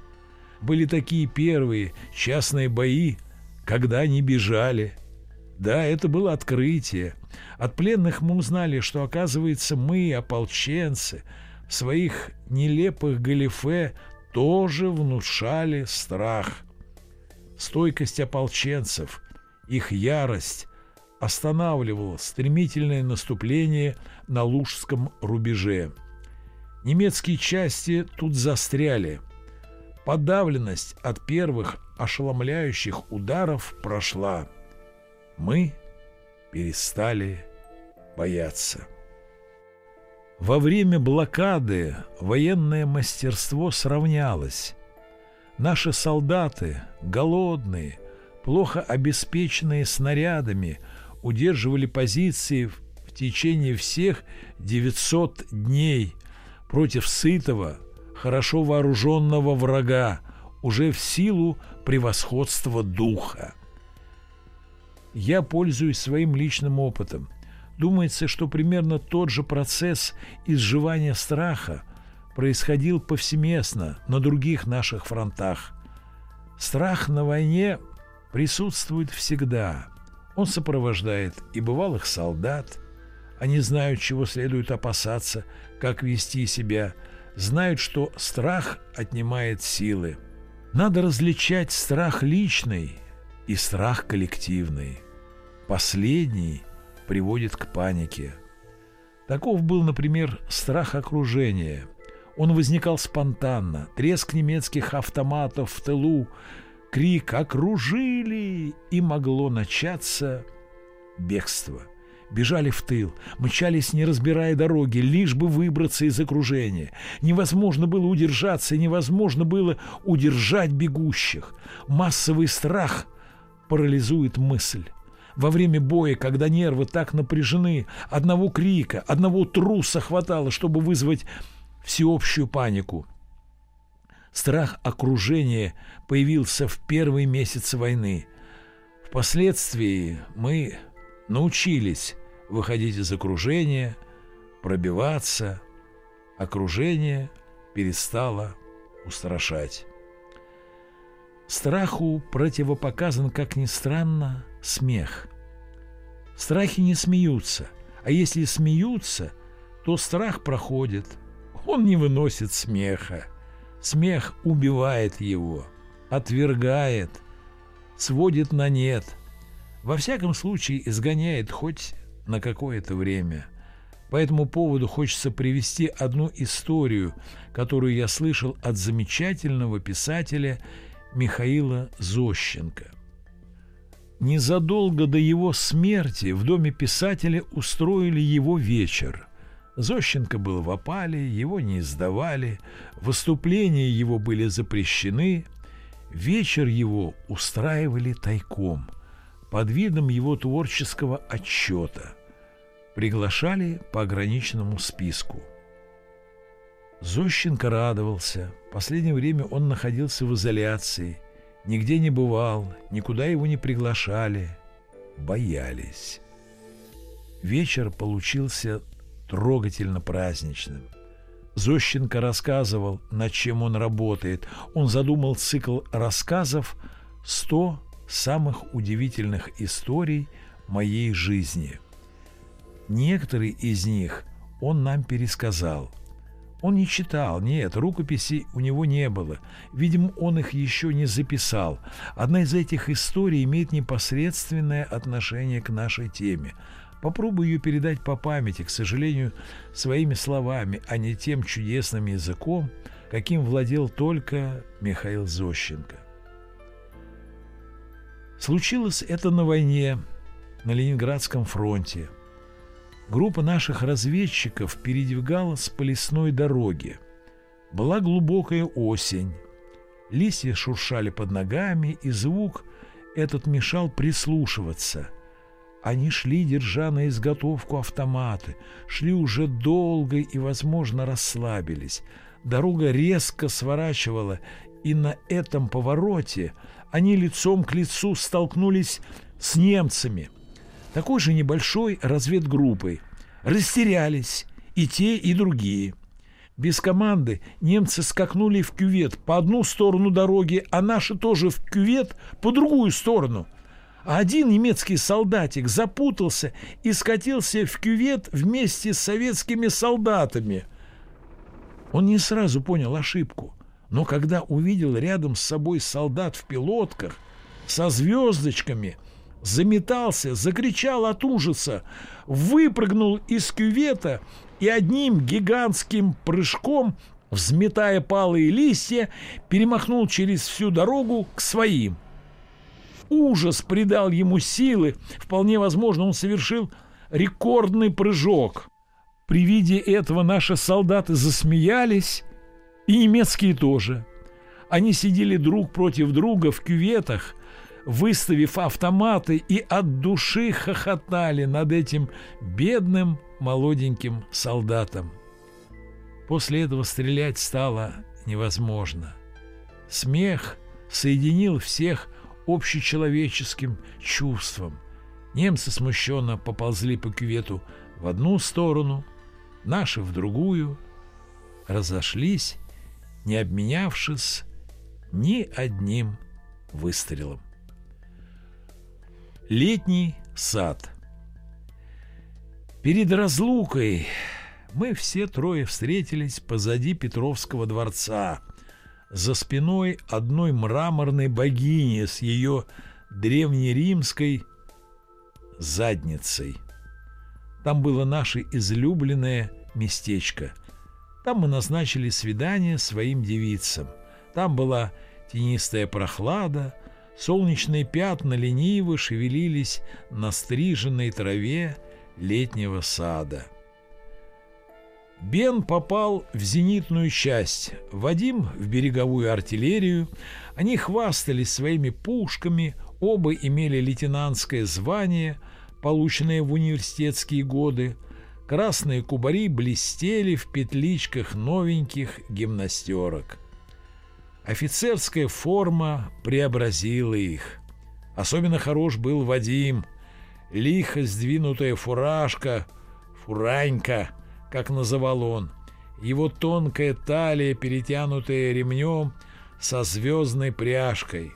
Были 0.60 0.84
такие 0.84 1.26
первые 1.26 1.92
частные 2.14 2.68
бои, 2.68 3.16
когда 3.64 4.00
они 4.00 4.22
бежали. 4.22 4.94
Да, 5.58 5.84
это 5.84 6.08
было 6.08 6.32
открытие. 6.32 7.14
От 7.58 7.76
пленных 7.76 8.20
мы 8.20 8.36
узнали, 8.36 8.80
что, 8.80 9.02
оказывается, 9.02 9.76
мы, 9.76 10.12
ополченцы– 10.14 11.24
своих 11.72 12.30
нелепых 12.48 13.20
галифе 13.20 13.94
тоже 14.32 14.90
внушали 14.90 15.84
страх. 15.84 16.58
Стойкость 17.56 18.20
ополченцев, 18.20 19.22
их 19.68 19.92
ярость 19.92 20.68
останавливала 21.20 22.16
стремительное 22.16 23.02
наступление 23.02 23.96
на 24.26 24.42
Лужском 24.42 25.12
рубеже. 25.20 25.92
Немецкие 26.84 27.36
части 27.36 28.04
тут 28.16 28.34
застряли. 28.34 29.20
Подавленность 30.04 30.96
от 31.02 31.24
первых 31.24 31.76
ошеломляющих 31.96 33.12
ударов 33.12 33.74
прошла. 33.82 34.48
Мы 35.36 35.74
перестали 36.50 37.46
бояться. 38.16 38.86
Во 40.40 40.58
время 40.58 40.98
блокады 40.98 41.96
военное 42.20 42.84
мастерство 42.84 43.70
сравнялось. 43.70 44.74
Наши 45.56 45.92
солдаты, 45.92 46.82
голодные, 47.00 48.00
плохо 48.44 48.80
обеспеченные 48.80 49.84
снарядами, 49.84 50.80
удерживали 51.22 51.86
позиции 51.86 52.66
в 52.66 53.12
течение 53.14 53.74
всех 53.74 54.24
900 54.58 55.46
дней 55.50 56.14
против 56.68 57.06
сытого, 57.06 57.78
хорошо 58.14 58.62
вооруженного 58.62 59.54
врага, 59.54 60.20
уже 60.62 60.92
в 60.92 60.98
силу 60.98 61.58
превосходства 61.84 62.82
духа. 62.82 63.54
Я 65.14 65.42
пользуюсь 65.42 65.98
своим 65.98 66.34
личным 66.34 66.80
опытом– 66.80 67.28
Думается, 67.78 68.28
что 68.28 68.48
примерно 68.48 68.98
тот 68.98 69.30
же 69.30 69.42
процесс 69.42 70.14
изживания 70.46 71.14
страха 71.14 71.82
происходил 72.36 73.00
повсеместно 73.00 73.98
на 74.08 74.20
других 74.20 74.66
наших 74.66 75.06
фронтах. 75.06 75.72
Страх 76.58 77.08
на 77.08 77.24
войне 77.24 77.78
присутствует 78.32 79.10
всегда. 79.10 79.88
Он 80.34 80.46
сопровождает 80.46 81.34
и 81.52 81.60
бывалых 81.60 82.06
солдат. 82.06 82.78
Они 83.38 83.60
знают, 83.60 84.00
чего 84.00 84.24
следует 84.24 84.70
опасаться, 84.70 85.44
как 85.80 86.02
вести 86.02 86.46
себя, 86.46 86.94
знают, 87.36 87.78
что 87.78 88.12
страх 88.16 88.78
отнимает 88.96 89.62
силы. 89.62 90.16
Надо 90.72 91.02
различать 91.02 91.70
страх 91.70 92.22
личный 92.22 92.98
и 93.46 93.56
страх 93.56 94.06
коллективный. 94.06 95.00
Последний– 95.68 96.62
приводит 97.06 97.56
к 97.56 97.70
панике. 97.72 98.34
Таков 99.28 99.62
был, 99.62 99.82
например, 99.82 100.40
страх 100.48 100.94
окружения. 100.94 101.84
Он 102.36 102.54
возникал 102.54 102.98
спонтанно. 102.98 103.88
Треск 103.96 104.32
немецких 104.32 104.94
автоматов 104.94 105.72
в 105.72 105.82
тылу, 105.82 106.26
крик 106.92 107.32
«Окружили!» 107.32 108.74
и 108.90 109.00
могло 109.00 109.48
начаться 109.48 110.44
бегство. 111.18 111.80
Бежали 112.30 112.70
в 112.70 112.82
тыл, 112.82 113.14
мчались, 113.38 113.94
не 113.94 114.04
разбирая 114.04 114.54
дороги, 114.54 114.98
лишь 114.98 115.34
бы 115.34 115.48
выбраться 115.48 116.04
из 116.04 116.20
окружения. 116.20 116.92
Невозможно 117.22 117.86
было 117.86 118.06
удержаться, 118.06 118.76
невозможно 118.76 119.44
было 119.44 119.78
удержать 120.04 120.70
бегущих. 120.70 121.54
Массовый 121.88 122.46
страх 122.46 123.06
парализует 123.68 124.36
мысль. 124.36 124.84
Во 125.34 125.50
время 125.50 125.80
боя, 125.80 126.14
когда 126.14 126.50
нервы 126.50 126.84
так 126.84 127.14
напряжены, 127.14 127.86
одного 128.10 128.50
крика, 128.50 129.02
одного 129.06 129.46
труса 129.46 130.00
хватало, 130.00 130.50
чтобы 130.50 130.80
вызвать 130.80 131.24
всеобщую 131.84 132.46
панику. 132.46 133.06
Страх 134.32 134.78
окружения 134.82 135.74
появился 136.08 136.66
в 136.66 136.78
первые 136.78 137.26
месяцы 137.26 137.76
войны. 137.76 138.26
Впоследствии 139.06 140.18
мы 140.34 140.78
научились 141.28 142.16
выходить 142.48 142.96
из 142.96 143.12
окружения, 143.12 143.96
пробиваться. 144.62 145.60
Окружение 146.38 147.30
перестало 147.74 148.56
устрашать. 149.04 149.86
Страху 151.46 152.22
противопоказан, 152.32 153.30
как 153.30 153.56
ни 153.56 153.66
странно, 153.66 154.46
смех. 154.62 155.28
Страхи 156.36 156.80
не 156.80 156.94
смеются, 156.94 157.68
а 158.02 158.10
если 158.10 158.44
смеются, 158.44 159.32
то 159.84 159.98
страх 159.98 160.42
проходит. 160.42 161.06
Он 161.66 161.84
не 161.84 161.96
выносит 161.96 162.52
смеха. 162.52 163.26
Смех 163.82 164.34
убивает 164.44 165.20
его, 165.20 165.66
отвергает, 166.08 167.10
сводит 167.98 168.52
на 168.52 168.68
нет. 168.68 169.04
Во 169.82 169.96
всяком 169.96 170.32
случае, 170.32 170.88
изгоняет 170.88 171.50
хоть 171.50 171.94
на 172.26 172.40
какое-то 172.40 172.94
время. 172.94 173.46
По 174.10 174.16
этому 174.16 174.46
поводу 174.46 174.86
хочется 174.86 175.30
привести 175.30 175.86
одну 175.86 176.30
историю, 176.34 177.14
которую 177.52 177.94
я 177.94 178.08
слышал 178.08 178.56
от 178.62 178.76
замечательного 178.76 179.80
писателя 179.80 180.58
Михаила 181.14 181.90
Зощенко– 181.98 182.90
Незадолго 184.22 185.08
до 185.08 185.18
его 185.18 185.52
смерти 185.52 186.30
в 186.30 186.44
доме 186.44 186.70
писателя 186.70 187.42
устроили 187.50 188.20
его 188.20 188.56
вечер. 188.56 189.26
Зощенко 189.76 190.38
был 190.38 190.62
в 190.62 190.70
опале, 190.70 191.26
его 191.26 191.60
не 191.60 191.78
издавали, 191.78 192.60
выступления 193.00 193.88
его 193.88 194.18
были 194.18 194.46
запрещены, 194.46 195.46
вечер 196.10 196.66
его 196.66 197.14
устраивали 197.28 198.12
тайком, 198.12 198.90
под 199.50 199.70
видом 199.70 200.08
его 200.08 200.36
творческого 200.36 201.18
отчета. 201.28 202.14
Приглашали 202.94 203.80
по 203.92 204.02
ограниченному 204.02 204.78
списку. 204.78 205.42
Зощенко 207.00 207.70
радовался. 207.70 208.52
В 208.68 208.74
последнее 208.74 209.14
время 209.14 209.44
он 209.44 209.68
находился 209.68 210.26
в 210.26 210.34
изоляции– 210.34 211.18
Нигде 211.64 212.00
не 212.00 212.10
бывал, 212.10 212.74
никуда 212.90 213.26
его 213.26 213.46
не 213.46 213.56
приглашали. 213.56 214.48
Боялись. 215.16 216.20
Вечер 217.42 217.90
получился 217.90 218.82
трогательно 219.32 219.98
праздничным. 219.98 220.82
Зощенко 221.54 222.20
рассказывал, 222.20 223.00
над 223.10 223.32
чем 223.32 223.62
он 223.62 223.76
работает. 223.76 224.46
Он 224.74 224.88
задумал 224.88 225.36
цикл 225.36 225.80
рассказов 225.90 226.76
«100 227.24 227.78
самых 228.06 228.74
удивительных 228.74 229.58
историй 229.58 230.28
моей 230.68 231.14
жизни». 231.14 231.80
Некоторые 232.88 233.52
из 233.52 233.86
них 233.86 234.24
он 234.60 234.84
нам 234.84 235.02
пересказал. 235.02 235.90
Он 236.60 236.74
не 236.74 236.86
читал, 236.86 237.40
нет, 237.40 237.74
рукописей 237.74 238.46
у 238.52 238.60
него 238.60 238.84
не 238.84 239.08
было. 239.08 239.38
Видимо, 239.72 240.10
он 240.18 240.38
их 240.38 240.50
еще 240.50 240.92
не 240.92 241.06
записал. 241.06 241.78
Одна 242.16 242.42
из 242.42 242.52
этих 242.52 242.90
историй 242.90 243.44
имеет 243.44 243.72
непосредственное 243.72 244.84
отношение 244.84 245.62
к 245.62 245.70
нашей 245.70 246.10
теме. 246.10 246.54
Попробую 247.02 247.48
ее 247.48 247.58
передать 247.58 248.00
по 248.00 248.14
памяти, 248.14 248.62
к 248.62 248.70
сожалению, 248.70 249.32
своими 249.74 250.14
словами, 250.14 250.80
а 250.86 250.96
не 250.96 251.16
тем 251.16 251.42
чудесным 251.42 252.06
языком, 252.06 252.70
каким 253.10 253.44
владел 253.44 253.88
только 253.88 254.64
Михаил 254.80 255.26
Зощенко. 255.26 255.96
Случилось 258.38 259.02
это 259.02 259.30
на 259.32 259.44
войне, 259.44 259.98
на 260.64 260.70
Ленинградском 260.70 261.44
фронте. 261.44 262.08
Группа 263.08 263.42
наших 263.42 263.82
разведчиков 263.82 264.76
передвигалась 264.80 265.68
по 265.68 265.82
лесной 265.82 266.30
дороге. 266.30 267.00
Была 267.72 267.98
глубокая 267.98 268.64
осень. 268.64 269.34
Листья 270.10 270.54
шуршали 270.54 271.10
под 271.10 271.32
ногами, 271.32 271.98
и 272.00 272.10
звук 272.10 272.64
этот 273.16 273.48
мешал 273.48 273.90
прислушиваться– 273.90 275.10
они 275.82 276.10
шли, 276.10 276.44
держа 276.44 276.90
на 276.90 277.08
изготовку 277.08 277.78
автоматы, 277.78 278.56
шли 278.86 279.12
уже 279.12 279.48
долго 279.48 280.18
и, 280.18 280.38
возможно, 280.38 281.04
расслабились. 281.06 282.02
Дорога 282.44 282.92
резко 282.92 283.48
сворачивала, 283.48 284.38
и 284.84 284.94
на 284.94 285.16
этом 285.28 285.68
повороте 285.68 286.54
они 286.90 287.16
лицом 287.16 287.64
к 287.64 287.74
лицу 287.74 288.14
столкнулись 288.14 289.00
с 289.38 289.56
немцами, 289.56 290.30
такой 290.94 291.20
же 291.20 291.32
небольшой 291.32 291.98
разведгруппой. 292.00 293.00
Растерялись 293.42 294.46
и 294.76 294.86
те, 294.86 295.16
и 295.16 295.34
другие. 295.34 295.94
Без 296.56 296.80
команды 296.80 297.40
немцы 297.60 298.02
скакнули 298.02 298.62
в 298.62 298.70
кювет 298.72 299.18
по 299.18 299.36
одну 299.36 299.64
сторону 299.64 300.10
дороги, 300.10 300.64
а 300.70 300.80
наши 300.80 301.16
тоже 301.16 301.50
в 301.50 301.60
кювет 301.64 302.14
по 302.40 302.52
другую 302.52 302.92
сторону– 302.92 303.48
один 304.04 304.48
немецкий 304.48 304.96
солдатик 304.96 305.68
запутался 305.68 306.52
и 306.82 306.92
скатился 306.92 307.66
в 307.66 307.78
кювет 307.78 308.28
вместе 308.32 308.94
с 308.94 308.98
советскими 308.98 309.68
солдатами. 309.68 310.64
Он 311.92 312.06
не 312.06 312.18
сразу 312.18 312.60
понял 312.60 312.96
ошибку, 312.96 313.54
но 313.90 314.04
когда 314.04 314.42
увидел 314.42 314.96
рядом 314.96 315.36
с 315.36 315.42
собой 315.42 315.78
солдат 315.78 316.36
в 316.36 316.46
пилотках 316.46 317.16
со 317.66 317.90
звездочками, 317.90 318.96
заметался, 319.42 320.34
закричал 320.34 321.06
от 321.06 321.24
ужаса, 321.24 321.82
выпрыгнул 322.26 323.20
из 323.28 323.52
кювета 323.52 324.20
и 324.58 324.68
одним 324.68 325.20
гигантским 325.20 326.14
прыжком, 326.24 326.96
взметая 327.30 328.00
палые 328.00 328.50
листья, 328.50 329.10
перемахнул 329.48 330.06
через 330.06 330.46
всю 330.46 330.70
дорогу 330.70 331.26
к 331.34 331.40
своим. 331.40 331.96
Ужас 333.12 333.60
придал 333.60 334.08
ему 334.10 334.38
силы. 334.38 334.96
Вполне 335.18 335.58
возможно, 335.58 336.04
он 336.04 336.14
совершил 336.14 336.70
рекордный 337.10 337.90
прыжок. 337.90 338.70
При 339.26 339.44
виде 339.44 339.76
этого 339.76 340.22
наши 340.22 340.56
солдаты 340.56 341.14
засмеялись, 341.14 342.24
и 342.86 342.96
немецкие 342.96 343.54
тоже. 343.54 344.06
Они 344.70 344.94
сидели 344.94 345.36
друг 345.36 345.72
против 345.72 346.12
друга 346.12 346.50
в 346.50 346.62
кюветах, 346.62 347.34
выставив 347.84 348.56
автоматы 348.56 349.44
и 349.46 349.58
от 349.58 350.00
души 350.00 350.50
хохотали 350.50 351.44
над 351.44 351.70
этим 351.70 352.08
бедным 352.40 353.18
молоденьким 353.40 354.24
солдатом. 354.30 355.12
После 356.28 356.62
этого 356.62 356.82
стрелять 356.82 357.36
стало 357.36 358.06
невозможно. 358.24 359.14
Смех 359.86 360.56
соединил 360.88 361.58
всех 361.58 362.08
общечеловеческим 362.46 363.78
чувством. 364.00 364.78
Немцы 365.34 365.70
смущенно 365.70 366.36
поползли 366.36 366.96
по 366.96 367.10
кювету 367.10 367.62
в 367.98 368.06
одну 368.06 368.38
сторону, 368.38 369.04
наши 369.64 370.00
в 370.00 370.12
другую, 370.12 370.78
разошлись, 371.66 372.56
не 373.24 373.36
обменявшись 373.36 374.44
ни 375.12 375.48
одним 375.56 376.18
выстрелом. 376.72 377.40
Летний 379.48 380.14
сад. 380.34 380.90
Перед 382.82 383.12
разлукой 383.12 384.06
мы 384.74 384.94
все 384.94 385.26
трое 385.26 385.64
встретились 385.64 386.40
позади 386.40 386.94
Петровского 386.94 387.66
дворца– 387.66 388.40
за 389.12 389.34
спиной 389.34 389.98
одной 390.08 390.52
мраморной 390.52 391.28
богини 391.28 392.06
с 392.06 392.22
ее 392.22 392.64
древнеримской 393.10 394.44
задницей. 395.58 396.56
Там 397.62 397.82
было 397.82 398.04
наше 398.04 398.44
излюбленное 398.52 399.52
местечко. 399.74 400.52
Там 401.24 401.38
мы 401.38 401.48
назначили 401.48 402.08
свидание 402.08 402.78
своим 402.78 403.22
девицам. 403.22 403.88
Там 404.34 404.56
была 404.56 404.92
тенистая 405.30 405.86
прохлада, 405.86 406.74
солнечные 407.16 407.84
пятна 407.84 408.34
лениво 408.34 408.96
шевелились 408.96 409.82
на 410.10 410.32
стриженной 410.32 411.12
траве 411.12 411.76
летнего 412.16 412.80
сада. 412.80 413.46
Бен 415.22 415.62
попал 415.62 416.24
в 416.34 416.40
зенитную 416.40 417.08
часть, 417.08 417.74
Вадим 417.92 418.48
в 418.56 418.66
береговую 418.66 419.32
артиллерию. 419.32 420.08
Они 420.56 420.76
хвастались 420.76 421.52
своими 421.52 421.90
пушками, 421.90 422.74
оба 423.00 423.32
имели 423.32 423.80
лейтенантское 423.80 424.64
звание, 424.66 425.38
полученное 425.80 426.42
в 426.42 426.52
университетские 426.52 427.44
годы. 427.44 427.96
Красные 428.48 429.02
кубари 429.02 429.46
блестели 429.46 430.34
в 430.34 430.50
петличках 430.50 431.34
новеньких 431.36 432.18
гимнастерок. 432.28 433.38
Офицерская 434.44 435.28
форма 435.28 436.10
преобразила 436.24 437.14
их. 437.14 437.60
Особенно 438.16 438.58
хорош 438.58 438.96
был 438.96 439.22
Вадим. 439.22 439.86
Лихо 440.50 441.04
сдвинутая 441.04 441.76
фуражка, 441.76 442.66
фуранька– 443.24 444.10
как 444.52 444.68
называл 444.68 445.22
он, 445.22 445.50
его 446.02 446.28
тонкая 446.28 446.92
талия, 446.92 447.54
перетянутая 447.54 448.52
ремнем 448.52 449.14
со 449.58 449.82
звездной 449.82 450.52
пряжкой. 450.52 451.32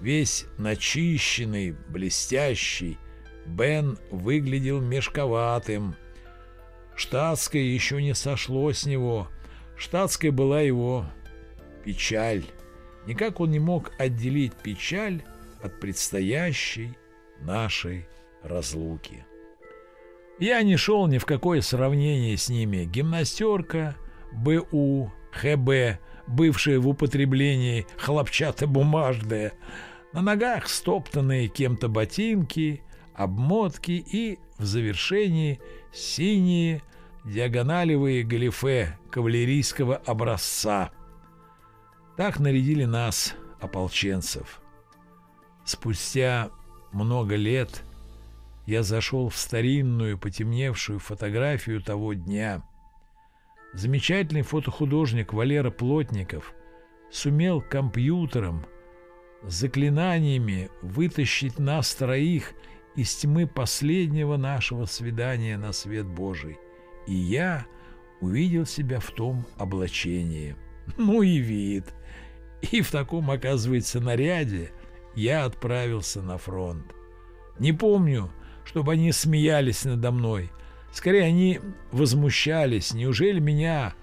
Весь 0.00 0.46
начищенный, 0.58 1.76
блестящий, 1.88 2.98
Бен 3.46 3.96
выглядел 4.10 4.80
мешковатым. 4.80 5.94
Штатское 6.96 7.62
еще 7.62 8.02
не 8.02 8.14
сошло 8.14 8.72
с 8.72 8.86
него. 8.86 9.28
Штатская 9.76 10.32
была 10.32 10.60
его 10.62 11.06
печаль. 11.84 12.44
Никак 13.06 13.38
он 13.38 13.52
не 13.52 13.60
мог 13.60 13.92
отделить 13.98 14.54
печаль 14.54 15.22
от 15.62 15.78
предстоящей 15.78 16.96
нашей 17.40 18.06
разлуки. 18.42 19.24
Я 20.38 20.62
не 20.62 20.76
шел 20.76 21.06
ни 21.06 21.18
в 21.18 21.26
какое 21.26 21.60
сравнение 21.60 22.36
с 22.36 22.48
ними. 22.48 22.84
Гимнастерка, 22.84 23.96
БУ, 24.32 25.12
ХБ, 25.32 26.00
бывшая 26.26 26.78
в 26.78 26.88
употреблении 26.88 27.86
хлопчатобумажная, 27.98 29.52
на 30.12 30.22
ногах 30.22 30.68
стоптанные 30.68 31.48
кем-то 31.48 31.88
ботинки, 31.88 32.82
обмотки 33.14 33.92
и 33.92 34.38
в 34.58 34.64
завершении 34.64 35.60
синие 35.92 36.82
диагоналевые 37.24 38.24
галифе 38.24 38.98
кавалерийского 39.10 39.96
образца. 39.96 40.90
Так 42.16 42.40
нарядили 42.40 42.84
нас, 42.84 43.34
ополченцев. 43.60 44.60
Спустя 45.64 46.50
много 46.92 47.36
лет– 47.36 47.84
я 48.66 48.82
зашел 48.82 49.28
в 49.28 49.36
старинную 49.36 50.18
потемневшую 50.18 50.98
фотографию 50.98 51.82
того 51.82 52.14
дня. 52.14 52.62
Замечательный 53.74 54.42
фотохудожник 54.42 55.32
Валера 55.32 55.70
Плотников 55.70 56.54
сумел 57.10 57.60
компьютером 57.60 58.66
заклинаниями 59.42 60.70
вытащить 60.82 61.58
нас 61.58 61.94
троих 61.94 62.52
из 62.94 63.14
тьмы 63.16 63.46
последнего 63.46 64.36
нашего 64.36 64.84
свидания 64.84 65.56
на 65.56 65.72
свет 65.72 66.06
Божий. 66.06 66.58
И 67.06 67.14
я 67.14 67.66
увидел 68.20 68.66
себя 68.66 69.00
в 69.00 69.10
том 69.10 69.44
облачении. 69.56 70.54
Ну 70.96 71.22
и 71.22 71.38
вид. 71.38 71.86
И 72.70 72.80
в 72.80 72.90
таком, 72.90 73.30
оказывается, 73.30 74.00
наряде 74.00 74.70
я 75.16 75.44
отправился 75.44 76.22
на 76.22 76.38
фронт. 76.38 76.86
Не 77.58 77.72
помню, 77.72 78.30
чтобы 78.64 78.92
они 78.92 79.12
смеялись 79.12 79.84
надо 79.84 80.10
мной. 80.10 80.50
Скорее, 80.92 81.24
они 81.24 81.60
возмущались. 81.90 82.92
Неужели 82.92 83.40
меня, 83.40 83.94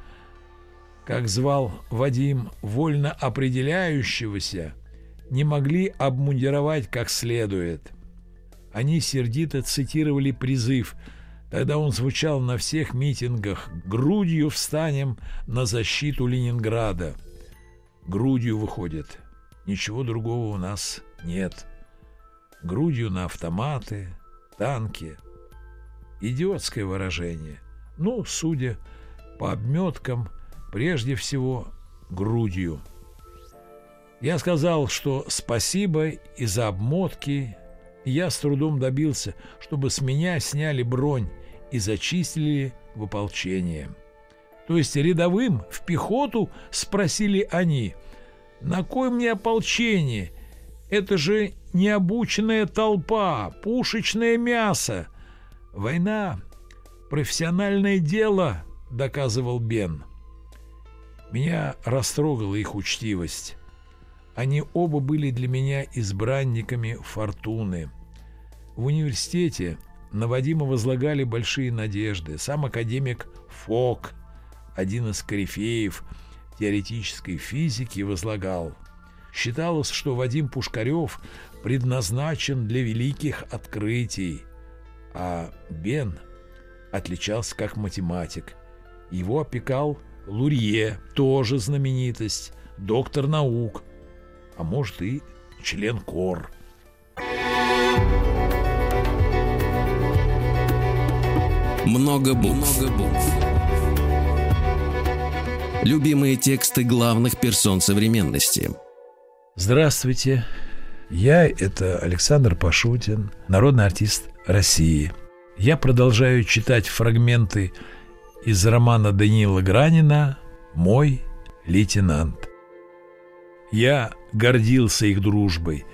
как 1.06 1.28
звал 1.28 1.72
Вадим, 1.90 2.52
вольно 2.62 3.12
определяющегося, 3.12 4.74
не 5.30 5.44
могли 5.44 5.94
обмундировать 5.98 6.88
как 6.88 7.10
следует? 7.10 7.92
Они 8.74 9.00
сердито 9.00 9.62
цитировали 9.62 10.32
призыв– 10.32 10.96
Тогда 11.50 11.78
он 11.78 11.92
звучал 11.92 12.40
на 12.40 12.58
всех 12.58 12.94
митингах 12.94 13.70
«Грудью 13.86 14.50
встанем 14.50 15.18
на 15.48 15.66
защиту 15.66 16.28
Ленинграда». 16.28 17.16
Грудью 18.06 18.60
выходит. 18.60 19.20
Ничего 19.66 20.04
другого 20.04 20.54
у 20.54 20.58
нас 20.58 21.02
нет. 21.24 21.66
Грудью 22.62 23.10
на 23.10 23.26
автоматы, 23.26 24.10
танки. 24.60 25.18
Идиотское 26.22 26.86
выражение. 26.86 27.60
Ну, 27.98 28.24
судя 28.26 28.78
по 29.40 29.54
обметкам, 29.54 30.30
прежде 30.72 31.16
всего 31.16 31.70
грудью. 32.10 32.82
Я 34.22 34.38
сказал, 34.38 34.88
что 34.88 35.26
спасибо 35.30 36.10
и 36.10 36.46
за 36.46 36.68
обмотки. 36.68 37.56
Я 38.04 38.30
с 38.30 38.38
трудом 38.38 38.80
добился, 38.80 39.34
чтобы 39.62 39.90
с 39.90 40.02
меня 40.02 40.40
сняли 40.40 40.84
бронь 40.84 41.30
и 41.72 41.80
зачислили 41.80 42.74
в 42.96 43.04
ополчение. 43.04 43.90
То 44.68 44.78
есть 44.78 44.96
рядовым 44.96 45.64
в 45.72 45.86
пехоту 45.86 46.50
спросили 46.70 47.48
они, 47.50 47.96
на 48.60 48.84
кой 48.84 49.10
мне 49.10 49.32
ополчение? 49.32 50.32
Это 50.90 51.18
же 51.18 51.54
необученная 51.74 52.66
толпа, 52.66 53.52
пушечное 53.64 54.38
мясо. 54.38 55.08
Война– 55.74 56.40
профессиональное 57.10 58.00
дело, 58.00 58.64
доказывал 58.92 59.60
Бен. 59.60 60.04
Меня 61.32 61.76
растрогала 61.86 62.56
их 62.56 62.76
учтивость. 62.76 63.56
Они 64.36 64.64
оба 64.74 65.00
были 65.00 65.32
для 65.32 65.48
меня 65.48 65.84
избранниками 65.94 66.98
фортуны. 67.04 67.92
В 68.76 68.86
университете 68.86 69.78
на 70.12 70.28
Вадима 70.28 70.66
возлагали 70.66 71.24
большие 71.24 71.72
надежды. 71.72 72.38
Сам 72.38 72.66
академик 72.66 73.28
Фок, 73.50 74.14
один 74.76 75.10
из 75.10 75.22
корифеев 75.22 76.04
теоретической 76.58 77.38
физики, 77.38 78.02
возлагал. 78.02 78.74
Считалось, 79.34 79.90
что 79.90 80.16
Вадим 80.16 80.50
Пушкарев 80.50 81.20
предназначен 81.64 82.68
для 82.68 82.82
великих 82.82 83.44
открытий, 83.52 84.44
а 85.14 85.52
Бен 85.70 86.20
отличался 86.92 87.56
как 87.56 87.76
математик. 87.76 88.56
Его 89.12 89.42
опекал 89.42 90.00
Лурье, 90.28 91.00
тоже 91.16 91.58
знаменитость, 91.58 92.54
доктор 92.78 93.28
наук, 93.28 93.84
а 94.58 94.64
может 94.64 95.02
и 95.02 95.22
член 95.64 96.00
КОР. 96.00 96.52
Много 101.86 102.34
букв. 102.36 102.80
Много 102.80 102.92
букв. 102.96 103.34
Любимые 105.84 106.36
тексты 106.36 106.84
главных 106.84 107.40
персон 107.40 107.82
современности. 107.82 108.70
Здравствуйте. 109.56 110.46
Я– 111.10 111.48
это 111.48 111.98
Александр 112.00 112.56
Пашутин, 112.56 113.32
народный 113.48 113.86
артист 113.86 114.30
России. 114.46 115.12
Я 115.58 115.76
продолжаю 115.78 116.44
читать 116.44 116.88
фрагменты 116.88 117.74
из 118.46 118.66
романа 118.66 119.12
Даниила 119.12 119.62
Гранина 119.62 120.38
«Мой 120.74 121.22
лейтенант». 121.66 122.48
Я 123.72 124.12
гордился 124.34 125.06
их 125.06 125.22
дружбой, 125.22 125.86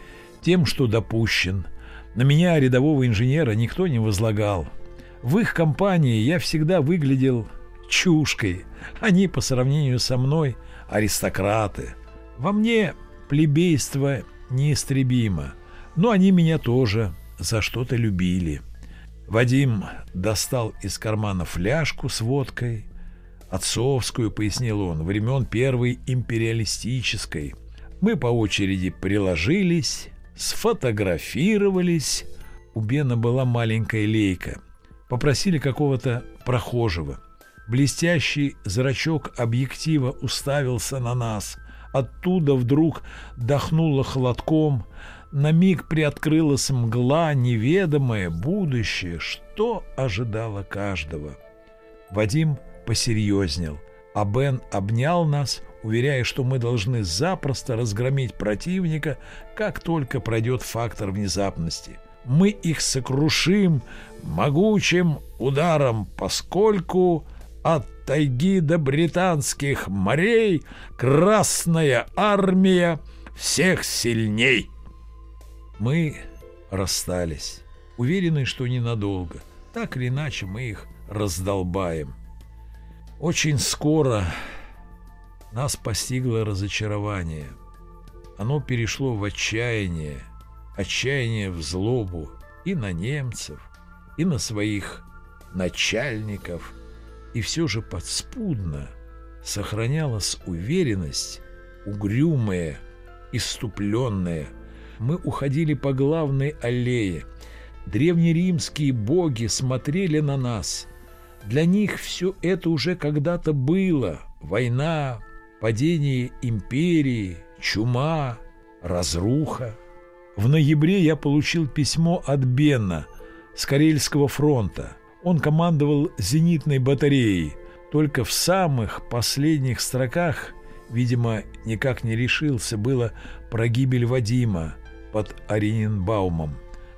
тем, 0.41 0.65
что 0.65 0.87
допущен. 0.87 1.65
На 2.13 2.23
меня, 2.23 2.59
рядового 2.59 3.07
инженера, 3.07 3.51
никто 3.51 3.87
не 3.87 3.99
возлагал– 3.99 4.67
в 5.25 5.39
их 5.39 5.55
компании 5.55 6.19
я 6.19 6.37
всегда 6.37 6.81
выглядел 6.81 7.47
чушкой. 7.89 8.63
Они 8.99 9.27
по 9.27 9.41
сравнению 9.41 9.97
со 9.97 10.17
мной 10.17 10.55
аристократы. 10.87 11.95
Во 12.37 12.51
мне 12.51 12.93
плебейство 13.27 14.19
неистребимо, 14.49 15.53
но 15.95 16.11
они 16.11 16.31
меня 16.31 16.57
тоже 16.57 17.13
за 17.39 17.61
что-то 17.61 17.95
любили. 17.95 18.61
Вадим 19.27 19.85
достал 20.13 20.73
из 20.81 20.97
кармана 20.97 21.45
фляжку 21.45 22.09
с 22.09 22.21
водкой, 22.21 22.85
отцовскую, 23.49 24.31
пояснил 24.31 24.81
он, 24.81 25.03
времен 25.03 25.45
первой 25.45 25.99
империалистической. 26.05 27.55
Мы 28.01 28.17
по 28.17 28.27
очереди 28.27 28.89
приложились, 28.89 30.09
сфотографировались. 30.35 32.25
У 32.73 32.81
Бена 32.81 33.17
была 33.17 33.45
маленькая 33.45 34.05
лейка– 34.05 34.61
Попросили 35.07 35.59
какого-то 35.59 36.23
прохожего. 36.45 37.19
Блестящий 37.67 38.55
зрачок 38.63 39.33
объектива 39.37 40.11
уставился 40.11 40.99
на 40.99 41.13
нас. 41.13 41.57
Оттуда 41.95 42.55
вдруг 42.55 43.03
дохнуло 43.37 44.03
холодком. 44.03 44.83
На 45.31 45.53
миг 45.53 45.87
приоткрылась 45.87 46.69
мгла, 46.69 47.33
неведомое 47.33 48.29
будущее, 48.29 49.19
что 49.19 49.81
ожидало 49.95 50.63
каждого. 50.63 51.37
Вадим 52.11 52.57
посерьезнел, 52.85 53.79
а 54.13 54.25
Бен 54.25 54.59
обнял 54.73 55.23
нас, 55.23 55.61
уверяя, 55.83 56.25
что 56.25 56.43
мы 56.43 56.59
должны 56.59 57.01
запросто 57.05 57.77
разгромить 57.77 58.33
противника, 58.33 59.17
как 59.55 59.79
только 59.79 60.19
пройдет 60.19 60.63
фактор 60.63 61.11
внезапности. 61.11 61.97
Мы 62.25 62.49
их 62.49 62.81
сокрушим, 62.81 63.81
могучим 64.21 65.19
ударом, 65.39 66.07
поскольку 66.17 67.25
от 67.63 67.87
тайги 68.05 68.59
до 68.59 68.77
британских 68.77 69.87
морей 69.87 70.63
Красная 70.97 72.07
армия 72.15 72.99
всех 73.35 73.83
сильней. 73.83 74.69
Мы 75.79 76.17
расстались, 76.71 77.61
уверены, 77.97 78.45
что 78.45 78.67
ненадолго. 78.67 79.41
Так 79.73 79.97
или 79.97 80.07
иначе 80.07 80.45
мы 80.45 80.69
их 80.69 80.85
раздолбаем. 81.09 82.13
Очень 83.19 83.59
скоро 83.59 84.25
нас 85.51 85.75
постигло 85.75 86.45
разочарование. 86.45 87.47
Оно 88.37 88.61
перешло 88.61 89.15
в 89.15 89.23
отчаяние, 89.23 90.19
отчаяние 90.75 91.49
в 91.49 91.61
злобу 91.61 92.29
и 92.65 92.75
на 92.75 92.91
немцев, 92.91 93.61
и 94.17 94.25
на 94.25 94.37
своих 94.37 95.03
начальников, 95.53 96.73
и 97.35 97.41
все 97.41 97.67
же 97.67 97.81
подспудно 97.81 98.87
сохранялась 99.43 100.39
уверенность, 100.47 101.41
угрюмая, 101.85 102.79
иступленная. 103.33 104.47
Мы 104.99 105.17
уходили 105.17 105.73
по 105.73 105.91
главной 105.91 106.55
аллее. 106.61 107.25
Древнеримские 107.87 108.93
боги 108.93 109.47
смотрели 109.47 110.21
на 110.21 110.37
нас. 110.37 110.87
Для 111.43 111.65
них 111.65 111.99
все 111.99 112.35
это 112.41 112.69
уже 112.69 112.95
когда-то 112.95 113.51
было. 113.51 114.21
Война, 114.39 115.19
падение 115.59 116.31
империи, 116.41 117.37
чума, 117.59 118.37
разруха. 118.81 119.77
В 120.37 120.47
ноябре 120.47 121.01
я 121.01 121.17
получил 121.17 121.67
письмо 121.67 122.23
от 122.25 122.45
Бена 122.45 123.05
с 123.55 123.65
Карельского 123.65 124.29
фронта. 124.29 124.95
Он 125.25 125.39
командовал 125.39 126.11
зенитной 126.19 126.77
батареей. 126.77 127.55
Только 127.91 128.23
в 128.23 128.31
самых 128.31 129.09
последних 129.09 129.81
строках, 129.81 130.53
видимо, 130.91 131.41
никак 131.65 132.03
не 132.03 132.15
решился, 132.15 132.77
было 132.77 133.11
про 133.49 133.67
гибель 133.67 134.05
Вадима 134.05 134.75
под 135.11 135.35
Орененбаумом. 135.47 136.55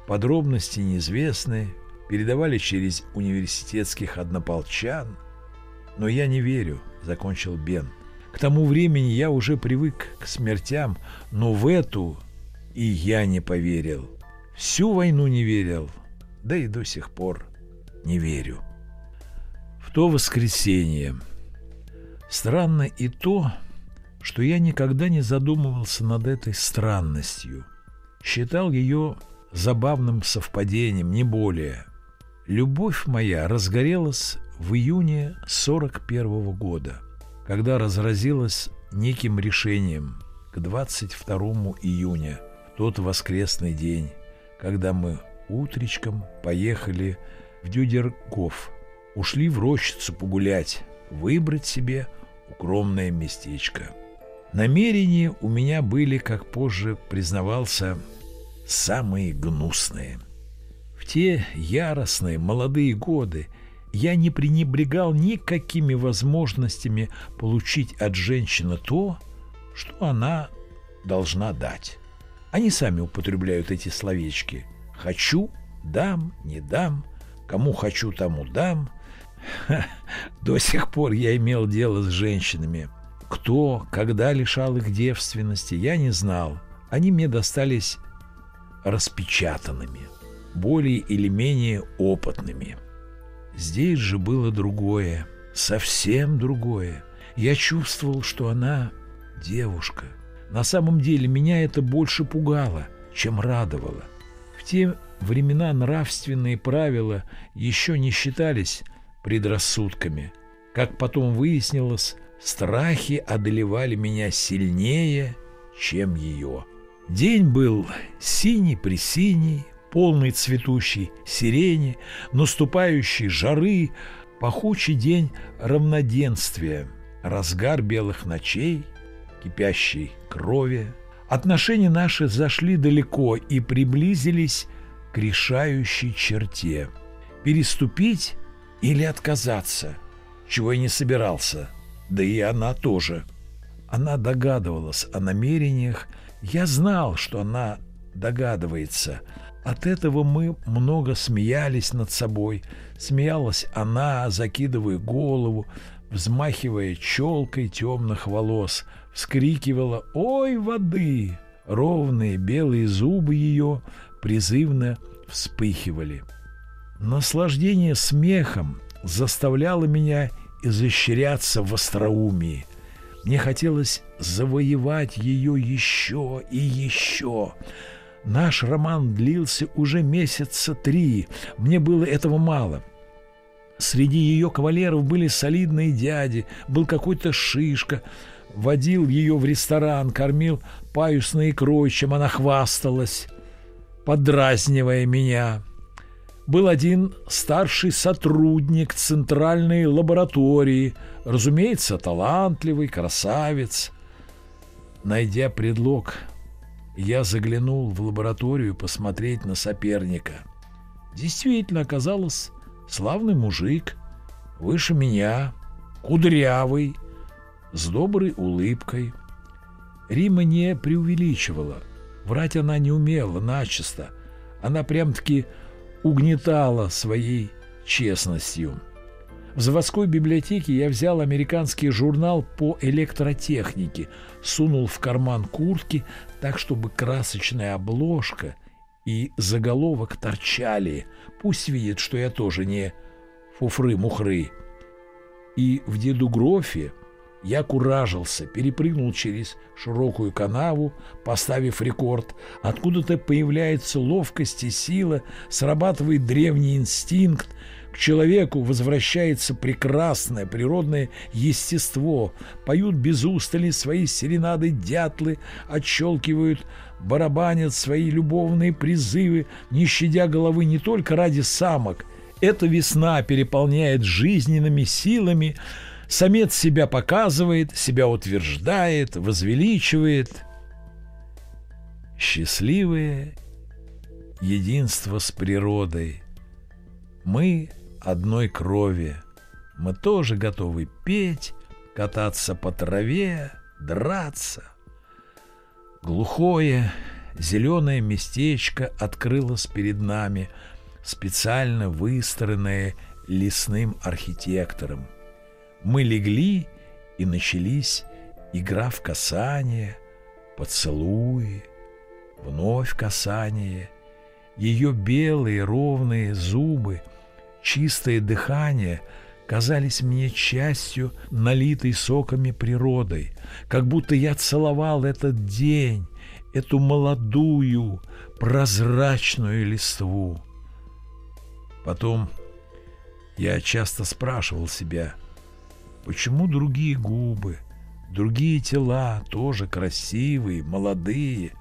Подробности 0.07 0.81
неизвестны, 0.81 1.69
передавали 2.09 2.57
через 2.57 3.05
университетских 3.13 4.17
однополчан. 4.17 5.17
Но 5.97 6.09
я 6.09 6.27
не 6.27 6.41
верю, 6.41 6.81
закончил 7.03 7.55
Бен. 7.55 7.89
К 8.33 8.39
тому 8.39 8.65
времени 8.65 9.11
я 9.11 9.31
уже 9.31 9.55
привык 9.55 10.09
к 10.19 10.27
смертям, 10.27 10.97
но 11.31 11.53
в 11.53 11.65
эту 11.65 12.19
и 12.73 12.83
я 12.83 13.25
не 13.25 13.39
поверил. 13.39 14.09
Всю 14.53 14.93
войну 14.93 15.27
не 15.27 15.43
верил, 15.43 15.89
да 16.43 16.57
и 16.57 16.67
до 16.67 16.83
сих 16.83 17.09
пор 17.09 17.46
не 18.07 18.17
верю. 18.19 18.63
В 19.79 19.91
то 19.91 20.07
воскресенье. 20.07 21.15
Странно 22.29 22.83
и 22.83 23.09
то, 23.09 23.51
что 24.21 24.41
я 24.41 24.59
никогда 24.59 25.09
не 25.09 25.21
задумывался 25.21 26.05
над 26.05 26.25
этой 26.25 26.53
странностью. 26.53 27.65
Считал 28.23 28.71
ее 28.71 29.17
забавным 29.51 30.23
совпадением, 30.23 31.11
не 31.11 31.23
более. 31.23 31.85
Любовь 32.47 33.05
моя 33.07 33.47
разгорелась 33.47 34.37
в 34.57 34.73
июне 34.73 35.35
41 35.45 36.25
-го 36.25 36.53
года, 36.53 37.01
когда 37.45 37.77
разразилась 37.77 38.69
неким 38.91 39.37
решением 39.37 40.21
к 40.53 40.59
22 40.59 41.75
июня, 41.81 42.39
тот 42.77 42.99
воскресный 42.99 43.73
день, 43.73 44.11
когда 44.59 44.93
мы 44.93 45.19
утречком 45.49 46.25
поехали 46.43 47.17
в 47.67 47.69
Дюдерков, 47.69 48.71
ушли 49.15 49.49
в 49.49 49.59
рощицу 49.59 50.13
погулять, 50.13 50.83
выбрать 51.11 51.65
себе 51.65 52.07
укромное 52.49 53.11
местечко. 53.11 53.89
Намерения 54.53 55.35
у 55.41 55.49
меня 55.49 55.81
были, 55.81 56.17
как 56.17 56.49
позже 56.49 56.97
признавался, 57.09 57.99
самые 58.65 59.33
гнусные. 59.33 60.19
В 60.97 61.05
те 61.05 61.45
яростные 61.55 62.37
молодые 62.37 62.93
годы 62.93 63.47
я 63.91 64.15
не 64.15 64.29
пренебрегал 64.29 65.13
никакими 65.13 65.93
возможностями 65.93 67.09
получить 67.37 67.93
от 67.95 68.15
женщины 68.15 68.77
то, 68.77 69.19
что 69.75 70.05
она 70.05 70.49
должна 71.03 71.51
дать. 71.51 71.97
Они 72.51 72.69
сами 72.69 73.01
употребляют 73.01 73.71
эти 73.71 73.89
словечки. 73.89 74.65
«Хочу», 74.97 75.51
«дам», 75.83 76.33
«не 76.43 76.61
дам», 76.61 77.05
«кому 77.47 77.73
хочу, 77.73 78.11
тому 78.11 78.45
дам». 78.45 78.89
До 80.41 80.57
сих 80.57 80.91
пор 80.91 81.11
я 81.11 81.35
имел 81.35 81.67
дело 81.67 82.01
с 82.03 82.07
женщинами. 82.07 82.89
Кто, 83.29 83.87
когда 83.91 84.33
лишал 84.33 84.77
их 84.77 84.91
девственности, 84.91 85.75
я 85.75 85.97
не 85.97 86.11
знал. 86.11 86.59
Они 86.89 87.11
мне 87.11 87.27
достались 87.27 87.97
распечатанными, 88.83 90.07
более 90.55 90.99
или 90.99 91.27
менее 91.27 91.83
опытными. 91.97 92.77
Здесь 93.57 93.99
же 93.99 94.17
было 94.17 94.51
другое, 94.51 95.27
совсем 95.53 96.39
другое. 96.39 97.03
Я 97.35 97.55
чувствовал, 97.55 98.21
что 98.21 98.49
она 98.49 98.91
девушка. 99.43 100.05
На 100.49 100.63
самом 100.63 101.01
деле 101.01 101.27
меня 101.27 101.63
это 101.63 101.81
больше 101.81 102.23
пугало, 102.23 102.87
чем 103.13 103.41
радовало. 103.41 104.03
В 104.57 104.63
те 104.63 104.95
времена 105.21 105.71
нравственные 105.73 106.57
правила 106.57 107.23
еще 107.53 107.97
не 107.97 108.11
считались 108.11 108.83
предрассудками. 109.23 110.31
Как 110.73 110.97
потом 110.97 111.33
выяснилось, 111.33 112.15
страхи 112.39 113.23
одолевали 113.25 113.95
меня 113.95 114.31
сильнее, 114.31 115.35
чем 115.79 116.15
ее. 116.15 116.65
День 117.09 117.47
был 117.47 117.87
синий-пресиний, 118.19 119.65
полный 119.91 120.31
цветущей 120.31 121.11
сирени, 121.25 121.97
наступающей 122.33 123.29
жары, 123.29 123.91
пахучий 124.39 124.93
день 124.93 125.31
равноденствия, 125.59 126.87
разгар 127.23 127.81
белых 127.81 128.25
ночей, 128.25 128.83
кипящей 129.43 130.11
крови. 130.29 130.93
Отношения 131.29 131.89
наши 131.89 132.27
зашли 132.27 132.77
далеко 132.77 133.35
и 133.35 133.59
приблизились 133.59 134.67
к 135.13 135.17
решающей 135.17 136.13
черте. 136.13 136.89
Переступить 137.43 138.35
или 138.81 139.03
отказаться, 139.03 139.97
чего 140.47 140.73
я 140.73 140.79
не 140.79 140.89
собирался, 140.89 141.69
да 142.09 142.23
и 142.23 142.39
она 142.39 142.73
тоже. 142.73 143.25
Она 143.87 144.17
догадывалась 144.17 145.07
о 145.13 145.19
намерениях, 145.19 146.07
я 146.41 146.65
знал, 146.65 147.15
что 147.15 147.41
она 147.41 147.77
догадывается. 148.13 149.21
От 149.63 149.85
этого 149.85 150.23
мы 150.23 150.55
много 150.65 151.15
смеялись 151.15 151.93
над 151.93 152.11
собой. 152.11 152.63
Смеялась 152.97 153.65
она, 153.73 154.29
закидывая 154.29 154.97
голову, 154.97 155.65
взмахивая 156.09 156.95
челкой 156.95 157.67
темных 157.67 158.27
волос, 158.27 158.85
вскрикивала 159.13 160.05
«Ой, 160.13 160.57
воды!» 160.57 161.37
Ровные 161.65 162.37
белые 162.37 162.87
зубы 162.87 163.35
ее 163.35 163.81
призывно 164.21 164.97
вспыхивали. 165.27 166.23
Наслаждение 166.99 167.95
смехом 167.95 168.81
заставляло 169.03 169.85
меня 169.85 170.31
изощряться 170.63 171.61
в 171.61 171.73
остроумии– 171.73 172.65
мне 173.27 173.39
хотелось 173.39 174.03
завоевать 174.19 175.17
ее 175.17 175.55
еще 175.59 176.43
и 176.49 176.57
еще. 176.57 177.55
Наш 178.23 178.63
роман 178.63 179.13
длился 179.13 179.67
уже 179.75 180.01
месяца 180.01 180.73
три. 180.73 181.27
Мне 181.57 181.81
было 181.81 182.05
этого 182.05 182.37
мало. 182.37 182.85
Среди 183.79 184.17
ее 184.17 184.49
кавалеров 184.49 185.03
были 185.03 185.27
солидные 185.27 185.91
дяди, 185.91 186.45
был 186.69 186.85
какой-то 186.85 187.33
шишка, 187.33 188.01
водил 188.55 189.05
ее 189.09 189.37
в 189.37 189.43
ресторан, 189.43 190.11
кормил 190.11 190.61
паюсной 190.93 191.49
икрой, 191.49 191.89
чем 191.89 192.13
она 192.13 192.29
хвасталась, 192.29 193.27
подразнивая 194.07 195.05
меня 195.05 195.63
был 196.47 196.69
один 196.69 197.13
старший 197.27 197.91
сотрудник 197.91 198.93
центральной 198.93 199.85
лаборатории, 199.85 200.93
разумеется, 201.25 201.97
талантливый, 201.97 202.87
красавец. 202.87 203.91
Найдя 205.03 205.49
предлог, 205.49 206.13
я 206.95 207.25
заглянул 207.25 207.89
в 207.89 207.99
лабораторию 207.99 208.75
посмотреть 208.75 209.43
на 209.43 209.55
соперника. 209.55 210.45
Действительно, 211.13 211.81
оказалось, 211.81 212.51
славный 212.87 213.35
мужик, 213.35 213.97
выше 214.57 214.93
меня, 214.93 215.53
кудрявый, 216.01 216.95
с 217.73 217.89
доброй 217.89 218.33
улыбкой. 218.37 219.11
Рима 220.07 220.45
не 220.45 220.77
преувеличивала, 220.77 221.83
врать 222.27 222.55
она 222.55 222.77
не 222.77 222.91
умела 222.91 223.39
начисто. 223.39 224.11
Она 224.61 224.83
прям-таки 224.83 225.45
угнетала 226.03 226.89
своей 226.89 227.51
честностью. 227.85 228.81
В 229.55 229.61
заводской 229.61 230.05
библиотеке 230.05 230.73
я 230.73 230.87
взял 230.87 231.19
американский 231.19 231.89
журнал 231.89 232.45
по 232.57 232.77
электротехнике, 232.81 234.07
сунул 234.43 234.85
в 234.85 234.99
карман 234.99 235.45
куртки 235.45 236.03
так, 236.41 236.59
чтобы 236.59 236.89
красочная 236.91 237.73
обложка 237.73 238.55
и 239.05 239.31
заголовок 239.37 240.17
торчали. 240.17 241.07
Пусть 241.41 241.69
видит, 241.69 241.97
что 241.97 242.17
я 242.17 242.29
тоже 242.29 242.65
не 242.65 242.93
фуфры-мухры. 243.57 244.51
И 245.55 245.81
в 245.87 245.97
деду 245.97 246.29
Грофе 246.29 246.93
я 247.47 247.63
куражился, 247.63 248.45
перепрыгнул 248.45 249.13
через 249.13 249.55
широкую 249.81 250.33
канаву, 250.33 250.91
поставив 251.23 251.81
рекорд. 251.81 252.35
Откуда-то 252.61 253.17
появляется 253.17 254.01
ловкость 254.01 254.65
и 254.65 254.69
сила, 254.69 255.21
срабатывает 255.47 256.25
древний 256.25 256.75
инстинкт. 256.75 257.47
К 257.93 257.97
человеку 257.97 258.61
возвращается 258.63 259.55
прекрасное 259.55 260.45
природное 260.45 261.09
естество. 261.31 262.33
Поют 262.65 262.95
без 262.95 263.23
устали 263.23 263.69
свои 263.69 264.07
серенады 264.07 264.71
дятлы, 264.71 265.39
отщелкивают 265.69 266.65
барабанят 266.99 267.73
свои 267.73 268.09
любовные 268.09 268.73
призывы, 268.73 269.45
не 269.71 269.85
щадя 269.85 270.27
головы 270.27 270.65
не 270.65 270.79
только 270.79 271.15
ради 271.15 271.41
самок. 271.41 272.05
Эта 272.41 272.67
весна 272.67 273.21
переполняет 273.23 274.03
жизненными 274.03 274.83
силами, 274.83 275.55
Самец 276.07 276.55
себя 276.55 276.87
показывает, 276.87 277.75
себя 277.75 278.07
утверждает, 278.07 279.15
возвеличивает. 279.17 280.45
Счастливое 282.17 283.35
единство 284.41 285.19
с 285.19 285.31
природой. 285.31 286.23
Мы 287.25 287.71
одной 287.99 288.47
крови. 288.47 289.17
Мы 289.77 289.93
тоже 289.93 290.37
готовы 290.37 290.87
петь, 291.03 291.53
кататься 291.93 292.55
по 292.55 292.71
траве, 292.71 293.51
драться. 293.79 294.63
Глухое, 296.01 296.91
зеленое 297.37 297.99
местечко 297.99 298.93
открылось 298.97 299.67
перед 299.67 299.99
нами, 299.99 300.49
специально 301.03 301.89
выстроенное 301.89 302.95
лесным 303.27 303.97
архитектором– 304.03 305.05
мы 305.87 306.03
легли, 306.03 306.67
и 307.17 307.25
начались 307.25 308.03
игра 308.51 308.89
в 308.89 309.01
касание, 309.01 309.97
поцелуи, 310.57 311.63
вновь 312.43 312.93
касание, 312.93 313.89
ее 314.57 314.91
белые 314.91 315.63
ровные 315.63 316.35
зубы, 316.35 317.01
чистое 317.63 318.19
дыхание 318.19 319.01
казались 319.47 320.01
мне 320.01 320.29
частью, 320.29 321.13
налитой 321.31 321.93
соками 321.93 322.51
природой, 322.51 323.31
как 323.69 323.87
будто 323.87 324.13
я 324.13 324.35
целовал 324.35 325.05
этот 325.05 325.45
день, 325.45 326.05
эту 326.53 326.79
молодую, 326.79 328.01
прозрачную 328.41 329.65
листву. 329.65 330.43
Потом 331.85 332.29
я 333.37 333.61
часто 333.61 334.03
спрашивал 334.03 334.67
себя, 334.67 335.15
почему 336.07 336.47
другие 336.47 336.95
губы, 336.95 337.59
другие 338.09 338.61
тела, 338.61 339.25
тоже 339.29 339.67
красивые, 339.67 340.63
молодые, 340.63 341.51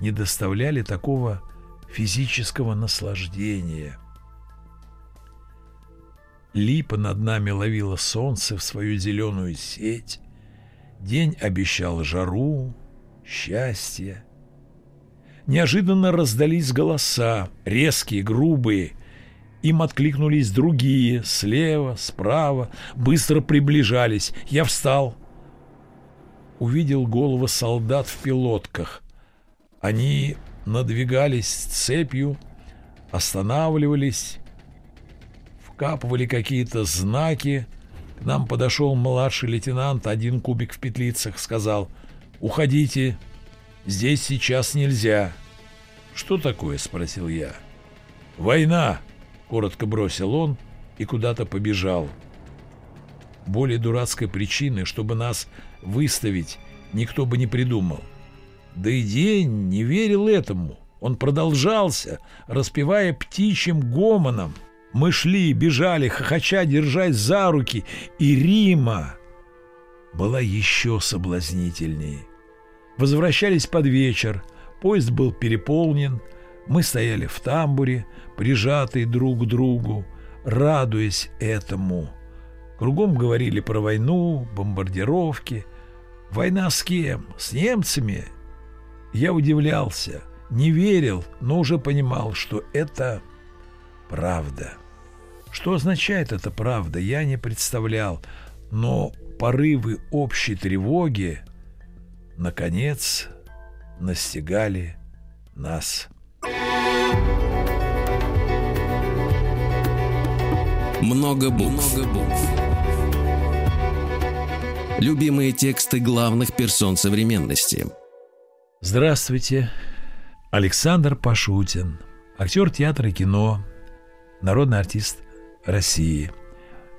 не 0.00 0.10
доставляли 0.10 0.82
такого 0.82 1.40
физического 1.88 2.74
наслаждения. 2.74 3.96
Липа 6.52 6.96
над 6.96 7.18
нами 7.18 7.50
ловила 7.50 7.94
солнце 7.94 8.56
в 8.56 8.62
свою 8.62 8.98
зеленую 8.98 9.54
сеть, 9.54 10.18
день 10.98 11.36
обещал 11.40 12.02
жару, 12.02 12.74
счастье. 13.24 14.24
Неожиданно 15.46 16.10
раздались 16.10 16.72
голоса, 16.72 17.50
резкие, 17.64 18.24
грубые. 18.24 18.96
Им 19.66 19.82
откликнулись 19.82 20.52
другие, 20.52 21.24
слева, 21.24 21.96
справа, 21.98 22.70
быстро 22.94 23.40
приближались. 23.40 24.32
Я 24.46 24.62
встал. 24.62 25.16
Увидел 26.60 27.04
головы 27.04 27.48
солдат 27.48 28.06
в 28.06 28.16
пилотках. 28.18 29.02
Они 29.80 30.36
надвигались 30.66 31.48
цепью, 31.48 32.38
останавливались, 33.10 34.38
вкапывали 35.64 36.26
какие-то 36.26 36.84
знаки. 36.84 37.66
К 38.20 38.24
нам 38.24 38.46
подошел 38.46 38.94
младший 38.94 39.48
лейтенант, 39.48 40.06
один 40.06 40.40
кубик 40.40 40.74
в 40.74 40.78
петлицах, 40.78 41.40
сказал 41.40 41.90
«Уходите, 42.38 43.18
здесь 43.84 44.22
сейчас 44.22 44.74
нельзя». 44.74 45.32
«Что 46.14 46.38
такое?»– 46.38 46.78
спросил 46.78 47.26
я. 47.26 47.52
«Война!»– 48.38 49.00
коротко 49.48 49.86
бросил 49.86 50.34
он 50.34 50.56
и 50.98 51.04
куда-то 51.04 51.46
побежал. 51.46 52.08
Более 53.46 53.78
дурацкой 53.78 54.28
причины, 54.28 54.84
чтобы 54.84 55.14
нас 55.14 55.48
выставить, 55.82 56.58
никто 56.92 57.26
бы 57.26 57.38
не 57.38 57.46
придумал. 57.46 58.00
Да 58.74 58.90
и 58.90 59.02
день 59.02 59.68
не 59.68 59.84
верил 59.84 60.28
этому. 60.28 60.78
Он 61.00 61.16
продолжался, 61.16 62.18
распевая 62.46 63.12
птичьим 63.12 63.80
гомоном. 63.80 64.54
Мы 64.92 65.12
шли, 65.12 65.52
бежали, 65.52 66.08
хохоча, 66.08 66.64
держась 66.64 67.16
за 67.16 67.50
руки, 67.50 67.84
и 68.18 68.34
Рима 68.34 69.14
была 70.14 70.40
еще 70.40 70.98
соблазнительнее. 71.00 72.20
Возвращались 72.96 73.66
под 73.66 73.86
вечер, 73.86 74.42
поезд 74.80 75.10
был 75.10 75.32
переполнен, 75.32 76.20
мы 76.66 76.82
стояли 76.82 77.26
в 77.26 77.38
тамбуре, 77.40 78.06
прижатые 78.36 79.06
друг 79.06 79.42
к 79.42 79.46
другу, 79.46 80.04
радуясь 80.44 81.30
этому. 81.40 82.10
Кругом 82.78 83.14
говорили 83.14 83.60
про 83.60 83.80
войну, 83.80 84.46
бомбардировки. 84.54 85.64
Война 86.30 86.70
с 86.70 86.82
кем? 86.82 87.26
С 87.38 87.52
немцами? 87.52 88.24
Я 89.12 89.32
удивлялся, 89.32 90.22
не 90.50 90.70
верил, 90.70 91.24
но 91.40 91.58
уже 91.58 91.78
понимал, 91.78 92.34
что 92.34 92.64
это 92.72 93.22
правда. 94.08 94.74
Что 95.50 95.72
означает 95.72 96.32
эта 96.32 96.50
правда, 96.50 96.98
я 96.98 97.24
не 97.24 97.38
представлял, 97.38 98.20
но 98.70 99.12
порывы 99.38 100.00
общей 100.10 100.54
тревоги, 100.54 101.40
наконец, 102.36 103.28
настигали 103.98 104.96
нас. 105.54 106.08
Много 111.02 111.50
букв. 111.50 111.96
Много 111.96 112.12
букв. 112.12 112.40
Любимые 114.98 115.52
тексты 115.52 116.00
главных 116.00 116.54
персон 116.56 116.96
современности– 116.96 117.86
Здравствуйте. 118.88 119.70
Александр 120.52 121.16
Пашутин, 121.16 121.98
актер 122.38 122.70
театра 122.70 123.08
и 123.08 123.12
кино, 123.12 123.64
народный 124.42 124.78
артист 124.78 125.18
России. 125.64 126.30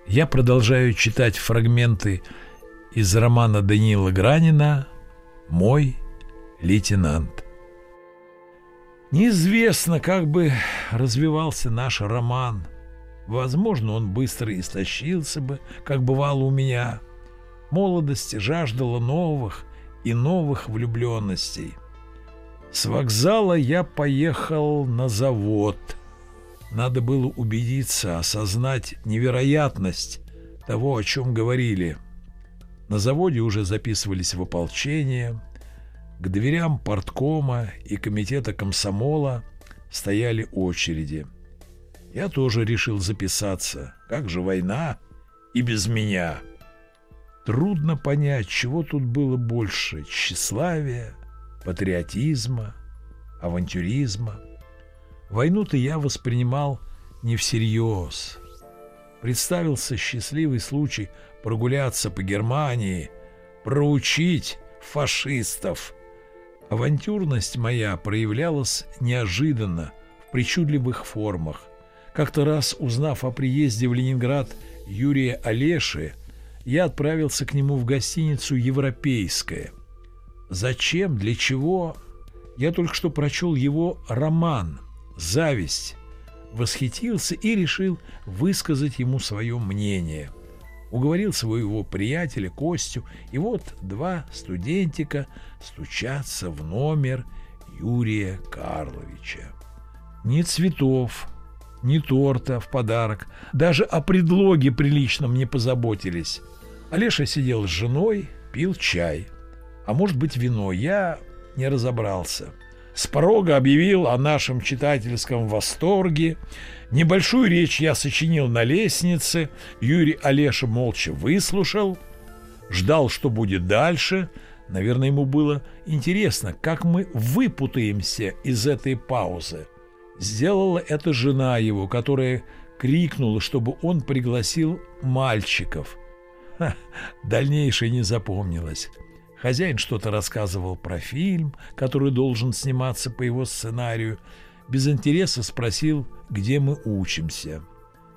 Я 0.06 0.26
продолжаю 0.28 0.94
читать 0.94 1.38
фрагменты 1.38 2.24
из 2.92 3.16
романа 3.16 3.62
Даниила 3.62 4.12
Гранина 4.12 4.88
«Мой 5.50 5.96
лейтенант». 6.62 7.46
Неизвестно, 9.12 10.02
как 10.02 10.28
бы 10.28 10.52
развивался 10.92 11.70
наш 11.70 12.02
роман. 12.02 12.68
Возможно, 13.28 13.94
он 13.94 14.10
быстро 14.12 14.58
истощился 14.58 15.42
бы, 15.42 15.60
как 15.84 16.04
бывало 16.04 16.44
у 16.44 16.50
меня. 16.50 17.02
Молодость 17.72 18.40
жаждала 18.40 19.00
новых, 19.00 19.66
и 20.08 20.14
новых 20.14 20.70
влюбленностей. 20.70 21.74
С 22.72 22.86
вокзала 22.86 23.54
я 23.54 23.84
поехал 23.84 24.86
на 24.86 25.10
завод. 25.10 25.78
Надо 26.72 27.02
было 27.02 27.28
убедиться, 27.28 28.18
осознать 28.18 28.96
невероятность 29.04 30.22
того, 30.66 30.96
о 30.96 31.04
чем 31.04 31.34
говорили. 31.34 31.98
На 32.88 33.00
заводе 33.00 33.42
уже 33.42 33.66
записывались 33.66 34.34
в 34.34 34.42
ополчение. 34.42 35.42
К 36.20 36.30
дверям 36.30 36.80
порткома 36.80 37.68
и 37.84 37.98
комитета 37.98 38.54
комсомола 38.54 39.44
стояли 39.92 40.48
очереди. 40.54 41.28
Я 42.18 42.30
тоже 42.30 42.66
решил 42.66 42.98
записаться. 42.98 43.94
Как 44.10 44.28
же 44.28 44.42
война 44.42 44.98
и 45.54 45.62
без 45.62 45.86
меня?» 45.86 46.40
Трудно 47.46 47.96
понять, 47.96 48.48
чего 48.48 48.82
тут 48.82 49.04
было 49.04 49.38
больше– 49.38 50.04
тщеславия, 50.10 51.16
патриотизма, 51.64 52.74
авантюризма. 53.40 54.42
Войну-то 55.30 55.78
я 55.78 56.00
воспринимал 56.00 56.82
не 57.22 57.36
всерьез. 57.36 58.40
Представился 59.22 59.96
счастливый 59.96 60.60
случай 60.60 61.10
прогуляться 61.44 62.10
по 62.10 62.24
Германии, 62.24 63.12
проучить 63.64 64.58
фашистов. 64.82 65.94
Авантюрность 66.72 67.58
моя 67.58 67.96
проявлялась 67.96 68.88
неожиданно, 69.00 69.94
в 70.28 70.32
причудливых 70.32 71.06
формах. 71.06 71.62
Как-то 72.18 72.46
раз, 72.46 72.76
узнав 72.80 73.24
о 73.24 73.30
приезде 73.30 73.88
в 73.88 73.94
Ленинград 73.94 74.50
Юрия 74.88 75.36
Олеши, 75.44 76.16
я 76.66 76.86
отправился 76.86 77.46
к 77.46 77.54
нему 77.54 77.76
в 77.76 77.86
гостиницу 77.86 78.56
«Европейская». 78.56 79.72
Зачем, 80.50 81.20
для 81.20 81.36
чего? 81.36 81.96
Я 82.58 82.72
только 82.72 82.96
что 82.96 83.12
прочел 83.12 83.54
его 83.54 84.00
роман 84.10 84.80
«Зависть», 85.16 85.96
восхитился 86.54 87.36
и 87.36 87.54
решил 87.54 88.00
высказать 88.26 88.98
ему 88.98 89.20
свое 89.20 89.60
мнение. 89.60 90.32
Уговорил 90.90 91.34
своего 91.34 91.84
приятеля 91.84 92.50
Костю, 92.50 93.06
и 93.32 93.38
вот 93.38 93.62
два 93.84 94.26
студентика 94.34 95.28
стучатся 95.64 96.50
в 96.50 96.64
номер 96.64 97.28
Юрия 97.80 98.40
Карловича. 98.50 99.52
Ни 100.24 100.42
цветов, 100.42 101.28
ни 101.84 102.00
торта 102.00 102.60
в 102.60 102.70
подарок, 102.70 103.28
даже 103.54 103.84
о 103.84 104.02
предлоге 104.02 104.72
приличном 104.72 105.34
не 105.34 105.46
позаботились. 105.46 106.42
Олеша 106.92 107.26
сидел 107.26 107.68
с 107.68 107.70
женой, 107.70 108.30
пил 108.52 108.74
чай. 108.76 109.28
А 109.86 109.94
может 109.94 110.18
быть 110.18 110.38
вино, 110.38 110.72
я 110.72 111.20
не 111.56 111.68
разобрался. 111.68 112.50
С 112.94 113.06
порога 113.06 113.58
объявил 113.58 114.08
о 114.08 114.18
нашем 114.18 114.60
читательском 114.60 115.48
восторге. 115.48 116.38
Небольшую 116.90 117.50
речь 117.50 117.80
я 117.80 117.94
сочинил 117.94 118.48
на 118.48 118.64
лестнице. 118.64 119.50
Юрий 119.82 120.18
Олеша 120.24 120.66
молча 120.66 121.14
выслушал. 121.14 121.98
Ждал, 122.70 123.10
что 123.10 123.30
будет 123.30 123.68
дальше. 123.68 124.30
Наверное, 124.68 125.10
ему 125.10 125.26
было 125.26 125.62
интересно, 125.86 126.54
как 126.60 126.84
мы 126.84 127.08
выпутаемся 127.14 128.30
из 128.44 128.66
этой 128.66 128.98
паузы. 128.98 129.68
Сделала 130.20 130.80
это 130.80 131.14
жена 131.14 131.58
его, 131.58 131.88
которая 131.88 132.44
крикнула, 132.80 133.40
чтобы 133.42 133.78
он 133.82 134.02
пригласил 134.02 134.80
мальчиков– 135.02 135.98
Ха, 136.58 136.76
дальнейшее 137.24 137.92
не 137.92 138.02
запомнилось. 138.02 138.90
Хозяин 139.40 139.78
что-то 139.78 140.10
рассказывал 140.10 140.76
про 140.76 141.00
фильм, 141.00 141.54
который 141.76 142.12
должен 142.12 142.52
сниматься 142.54 143.12
по 143.12 143.22
его 143.22 143.46
сценарию. 143.46 144.18
Без 144.68 144.88
интереса 144.88 145.44
спросил, 145.44 146.08
где 146.30 146.60
мы 146.60 146.80
учимся. 146.84 147.62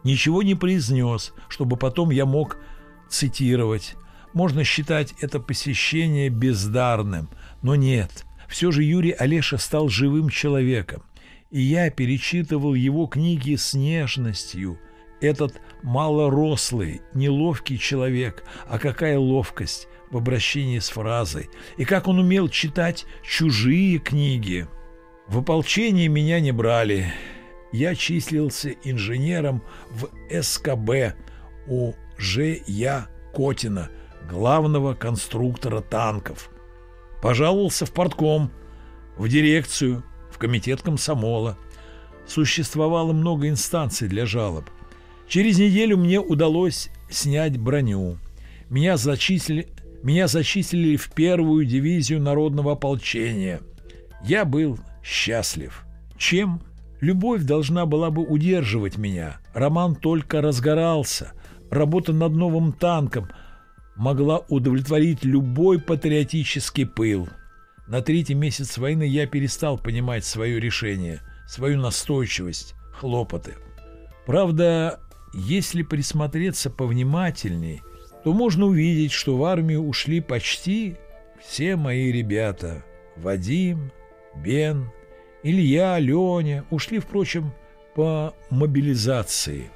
ничего 0.03 0.43
не 0.43 0.55
произнес, 0.55 1.35
чтобы 1.49 1.77
потом 1.77 2.11
я 2.11 2.25
мог 2.25 2.57
цитировать. 3.11 3.97
Можно 4.33 4.65
считать 4.65 5.13
это 5.21 5.41
посещение 5.41 6.31
бездарным, 6.31 7.29
но 7.61 7.75
нет. 7.75 8.25
Все 8.49 8.71
же 8.71 8.83
Юрий 8.83 9.13
Олеша 9.13 9.59
стал 9.59 9.89
живым 9.89 10.31
человеком, 10.31 11.03
и 11.51 11.61
я 11.61 11.91
перечитывал 11.91 12.75
его 12.75 13.07
книги 13.07 13.57
с 13.57 13.75
нежностью. 13.75 14.79
Этот 15.21 15.61
малорослый, 15.83 17.03
неловкий 17.13 17.79
человек, 17.79 18.45
а 18.67 18.79
какая 18.79 19.19
ловкость 19.19 19.89
в 20.11 20.17
обращении 20.17 20.79
с 20.79 20.89
фразой, 20.89 21.51
и 21.77 21.85
как 21.85 22.09
он 22.09 22.19
умел 22.19 22.49
читать 22.49 23.05
чужие 23.23 23.99
книги. 23.99 24.67
В 25.29 25.39
ополчение 25.39 26.09
меня 26.09 26.41
не 26.41 26.53
брали. 26.53 27.13
Я 27.73 27.95
числился 27.95 28.71
инженером 28.83 29.63
в 29.91 30.09
СКБ 30.43 31.17
у 31.67 31.93
Ж. 32.17 32.61
Я. 32.67 33.09
Котина, 33.33 33.91
главного 34.29 34.95
конструктора 34.95 35.81
танков. 35.81 36.51
Пожаловался 37.23 37.87
в 37.87 37.93
портком, 37.93 38.51
в 39.17 39.29
дирекцию, 39.29 40.03
комитет 40.41 40.83
комсомола. 40.83 41.57
Существовало 42.27 43.13
много 43.13 43.49
инстанций 43.49 44.09
для 44.09 44.27
жалоб. 44.27 44.65
Через 45.29 45.59
неделю 45.59 45.97
мне 45.97 46.19
удалось 46.19 46.91
снять 47.09 47.57
броню. 47.59 48.17
Меня 48.69 48.97
зачислили, 48.97 49.69
меня 50.03 50.27
зачислили 50.27 50.97
в 50.97 51.13
первую 51.13 51.65
дивизию 51.67 52.21
народного 52.21 52.73
ополчения. 52.73 53.61
Я 54.25 54.45
был 54.45 54.79
счастлив. 55.05 55.85
Чем? 56.17 56.63
Любовь 57.01 57.43
должна 57.43 57.87
была 57.87 58.11
бы 58.11 58.23
удерживать 58.23 58.99
меня. 58.99 59.39
Роман 59.55 59.95
только 59.95 60.41
разгорался. 60.41 61.33
Работа 61.71 62.13
над 62.13 62.33
новым 62.33 62.73
танком 62.73 63.29
могла 63.97 64.39
удовлетворить 64.49 65.25
любой 65.25 65.81
патриотический 65.81 66.87
пыл. 66.87 67.29
На 67.91 68.03
третий 68.03 68.35
месяц 68.35 68.79
войны 68.79 69.03
я 69.03 69.27
перестал 69.27 69.77
понимать 69.77 70.25
свое 70.25 70.61
решение, 70.61 71.23
свою 71.49 71.81
настойчивость, 71.81 72.77
хлопоты. 72.93 73.57
Правда, 74.27 75.01
если 75.35 75.83
присмотреться 75.83 76.71
повнимательней, 76.71 77.83
то 78.23 78.33
можно 78.33 78.67
увидеть, 78.67 79.11
что 79.11 79.37
в 79.37 79.43
армию 79.43 79.83
ушли 79.83 80.21
почти 80.21 80.99
все 81.43 81.75
мои 81.75 82.13
ребята. 82.13 82.85
Вадим, 83.17 83.91
Бен, 84.37 84.93
Илья, 85.43 85.99
Леня 85.99 86.65
ушли, 86.71 87.01
впрочем, 87.01 87.53
по 87.97 88.37
мобилизации. 88.51 89.69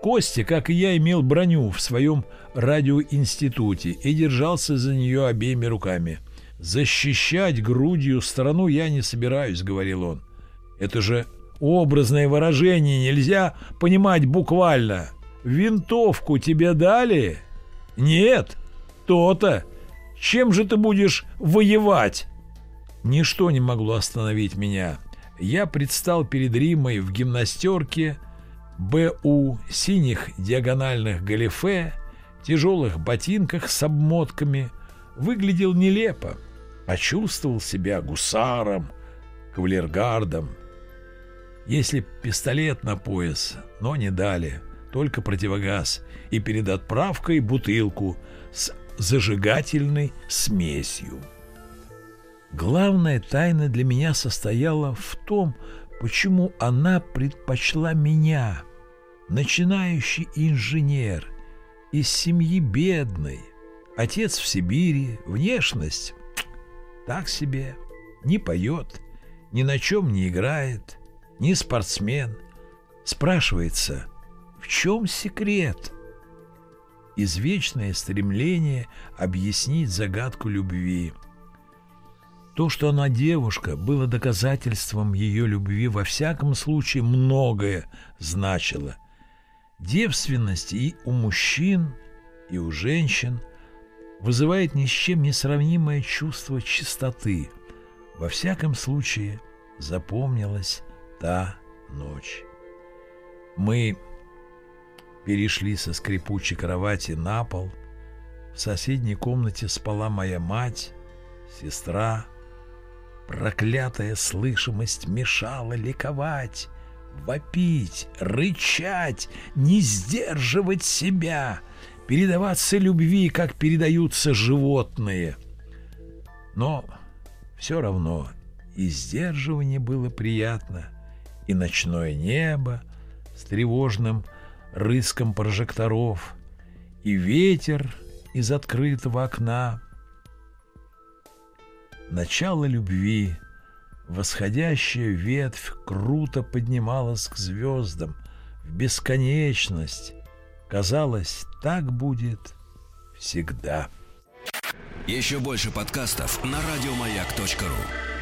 Костя, 0.00 0.42
как 0.42 0.70
и 0.70 0.72
я, 0.72 0.96
имел 0.96 1.22
броню 1.22 1.70
в 1.70 1.82
своем 1.82 2.24
радиоинституте 2.54 3.90
и 3.90 4.14
держался 4.14 4.78
за 4.78 4.94
нее 4.94 5.26
обеими 5.26 5.66
руками. 5.66 6.20
«Защищать 6.58 7.62
грудью 7.62 8.20
страну 8.20 8.66
я 8.66 8.88
не 8.88 9.02
собираюсь»,— 9.02 9.62
говорил 9.64 10.02
он. 10.02 10.22
«Это 10.80 11.00
же 11.00 11.26
образное 11.60 12.28
выражение, 12.28 13.00
нельзя 13.00 13.54
понимать 13.78 14.26
буквально. 14.26 15.10
Винтовку 15.44 16.38
тебе 16.38 16.74
дали?» 16.74 17.38
«Нет, 17.96 18.56
то-то. 19.06 19.64
Чем 20.20 20.52
же 20.52 20.64
ты 20.64 20.76
будешь 20.76 21.24
воевать?» 21.38 22.26
Ничто 23.04 23.50
не 23.50 23.60
могло 23.60 23.94
остановить 23.94 24.56
меня. 24.56 24.98
Я 25.38 25.66
предстал 25.66 26.24
перед 26.24 26.54
Римой 26.54 26.98
в 26.98 27.12
гимнастерке, 27.12 28.18
БУ, 28.78 29.58
синих 29.70 30.30
диагональных 30.38 31.22
галифе, 31.24 31.94
тяжелых 32.42 32.98
ботинках 32.98 33.68
с 33.68 33.82
обмотками. 33.84 34.70
Выглядел 35.16 35.74
нелепо, 35.74 36.36
а 36.88 36.96
чувствовал 36.96 37.60
себя 37.60 38.00
гусаром, 38.00 38.90
кавалергардом. 39.54 40.56
Если 41.66 42.00
пистолет 42.00 42.82
на 42.82 42.96
пояс, 42.96 43.58
но 43.82 43.94
не 43.94 44.10
дали, 44.10 44.62
только 44.90 45.20
противогаз, 45.20 46.02
и 46.30 46.40
перед 46.40 46.66
отправкой 46.70 47.40
бутылку 47.40 48.16
с 48.52 48.72
зажигательной 48.96 50.14
смесью. 50.28 51.20
Главная 52.52 53.20
тайна 53.20 53.68
для 53.68 53.84
меня 53.84 54.14
состояла 54.14 54.94
в 54.94 55.14
том, 55.26 55.54
почему 56.00 56.54
она 56.58 57.00
предпочла 57.00 57.92
меня, 57.92 58.62
начинающий 59.28 60.26
инженер, 60.34 61.30
из 61.92 62.08
семьи 62.08 62.60
бедной, 62.60 63.40
отец 63.98 64.38
в 64.38 64.46
Сибири, 64.46 65.20
внешность 65.26 66.14
так 67.08 67.26
себе, 67.26 67.74
не 68.22 68.36
поет, 68.36 69.00
ни 69.50 69.62
на 69.62 69.78
чем 69.78 70.12
не 70.12 70.28
играет, 70.28 70.98
не 71.38 71.54
спортсмен. 71.54 72.36
Спрашивается, 73.02 74.04
в 74.60 74.68
чем 74.68 75.06
секрет? 75.06 75.90
Извечное 77.16 77.94
стремление 77.94 78.88
объяснить 79.16 79.88
загадку 79.88 80.50
любви– 80.50 81.14
то, 82.54 82.68
что 82.68 82.88
она 82.88 83.08
девушка, 83.08 83.76
было 83.76 84.08
доказательством 84.08 85.12
ее 85.12 85.46
любви, 85.46 85.86
во 85.86 86.02
всяком 86.02 86.56
случае 86.56 87.04
многое 87.04 87.88
значило. 88.18 88.96
Девственность 89.78 90.72
и 90.72 90.96
у 91.04 91.12
мужчин, 91.12 91.94
и 92.50 92.58
у 92.58 92.72
женщин 92.72 93.40
вызывает 94.20 94.74
ни 94.74 94.86
с 94.86 94.90
чем 94.90 95.22
не 95.22 95.32
сравнимое 95.32 96.02
чувство 96.02 96.60
чистоты. 96.60 97.50
Во 98.16 98.28
всяком 98.28 98.74
случае 98.74 99.40
запомнилась 99.78 100.82
та 101.20 101.56
ночь. 101.90 102.44
Мы 103.56 103.96
перешли 105.24 105.76
со 105.76 105.92
скрипучей 105.92 106.56
кровати 106.56 107.12
на 107.12 107.44
пол. 107.44 107.70
В 108.54 108.60
соседней 108.60 109.14
комнате 109.14 109.68
спала 109.68 110.08
моя 110.10 110.40
мать, 110.40 110.92
сестра, 111.60 112.26
Проклятая 113.28 114.14
слышимость 114.14 115.06
мешала 115.06 115.74
ликовать, 115.74 116.68
вопить, 117.26 118.08
рычать, 118.18 119.28
не 119.54 119.82
сдерживать 119.82 120.82
себя, 120.82 121.60
передаваться 122.08 122.78
любви, 122.78 123.28
как 123.28 123.54
передаются 123.54 124.34
животные. 124.34 125.36
Но 126.56 126.84
все 127.56 127.80
равно 127.80 128.28
и 128.74 128.88
сдерживание 128.88 129.78
было 129.78 130.10
приятно, 130.10 130.88
и 131.46 131.54
ночное 131.54 132.14
небо 132.14 132.82
с 133.36 133.44
тревожным 133.44 134.24
рыском 134.72 135.34
прожекторов, 135.34 136.34
и 137.04 137.12
ветер 137.12 137.94
из 138.34 138.50
открытого 138.50 139.22
окна— 139.22 139.82
Начало 142.10 142.64
любви, 142.64 143.36
восходящая 144.08 145.10
ветвь 145.10 145.74
круто 145.84 146.42
поднималась 146.42 147.28
к 147.28 147.36
звездам, 147.36 148.16
в 148.64 148.74
бесконечность. 148.74 150.14
Казалось, 150.70 151.44
так 151.62 151.92
будет 151.92 152.54
всегда. 153.18 153.88
Еще 155.06 155.38
больше 155.38 155.70
подкастов 155.70 156.44
на 156.44 156.58
радиомаяк.ру 156.60 158.17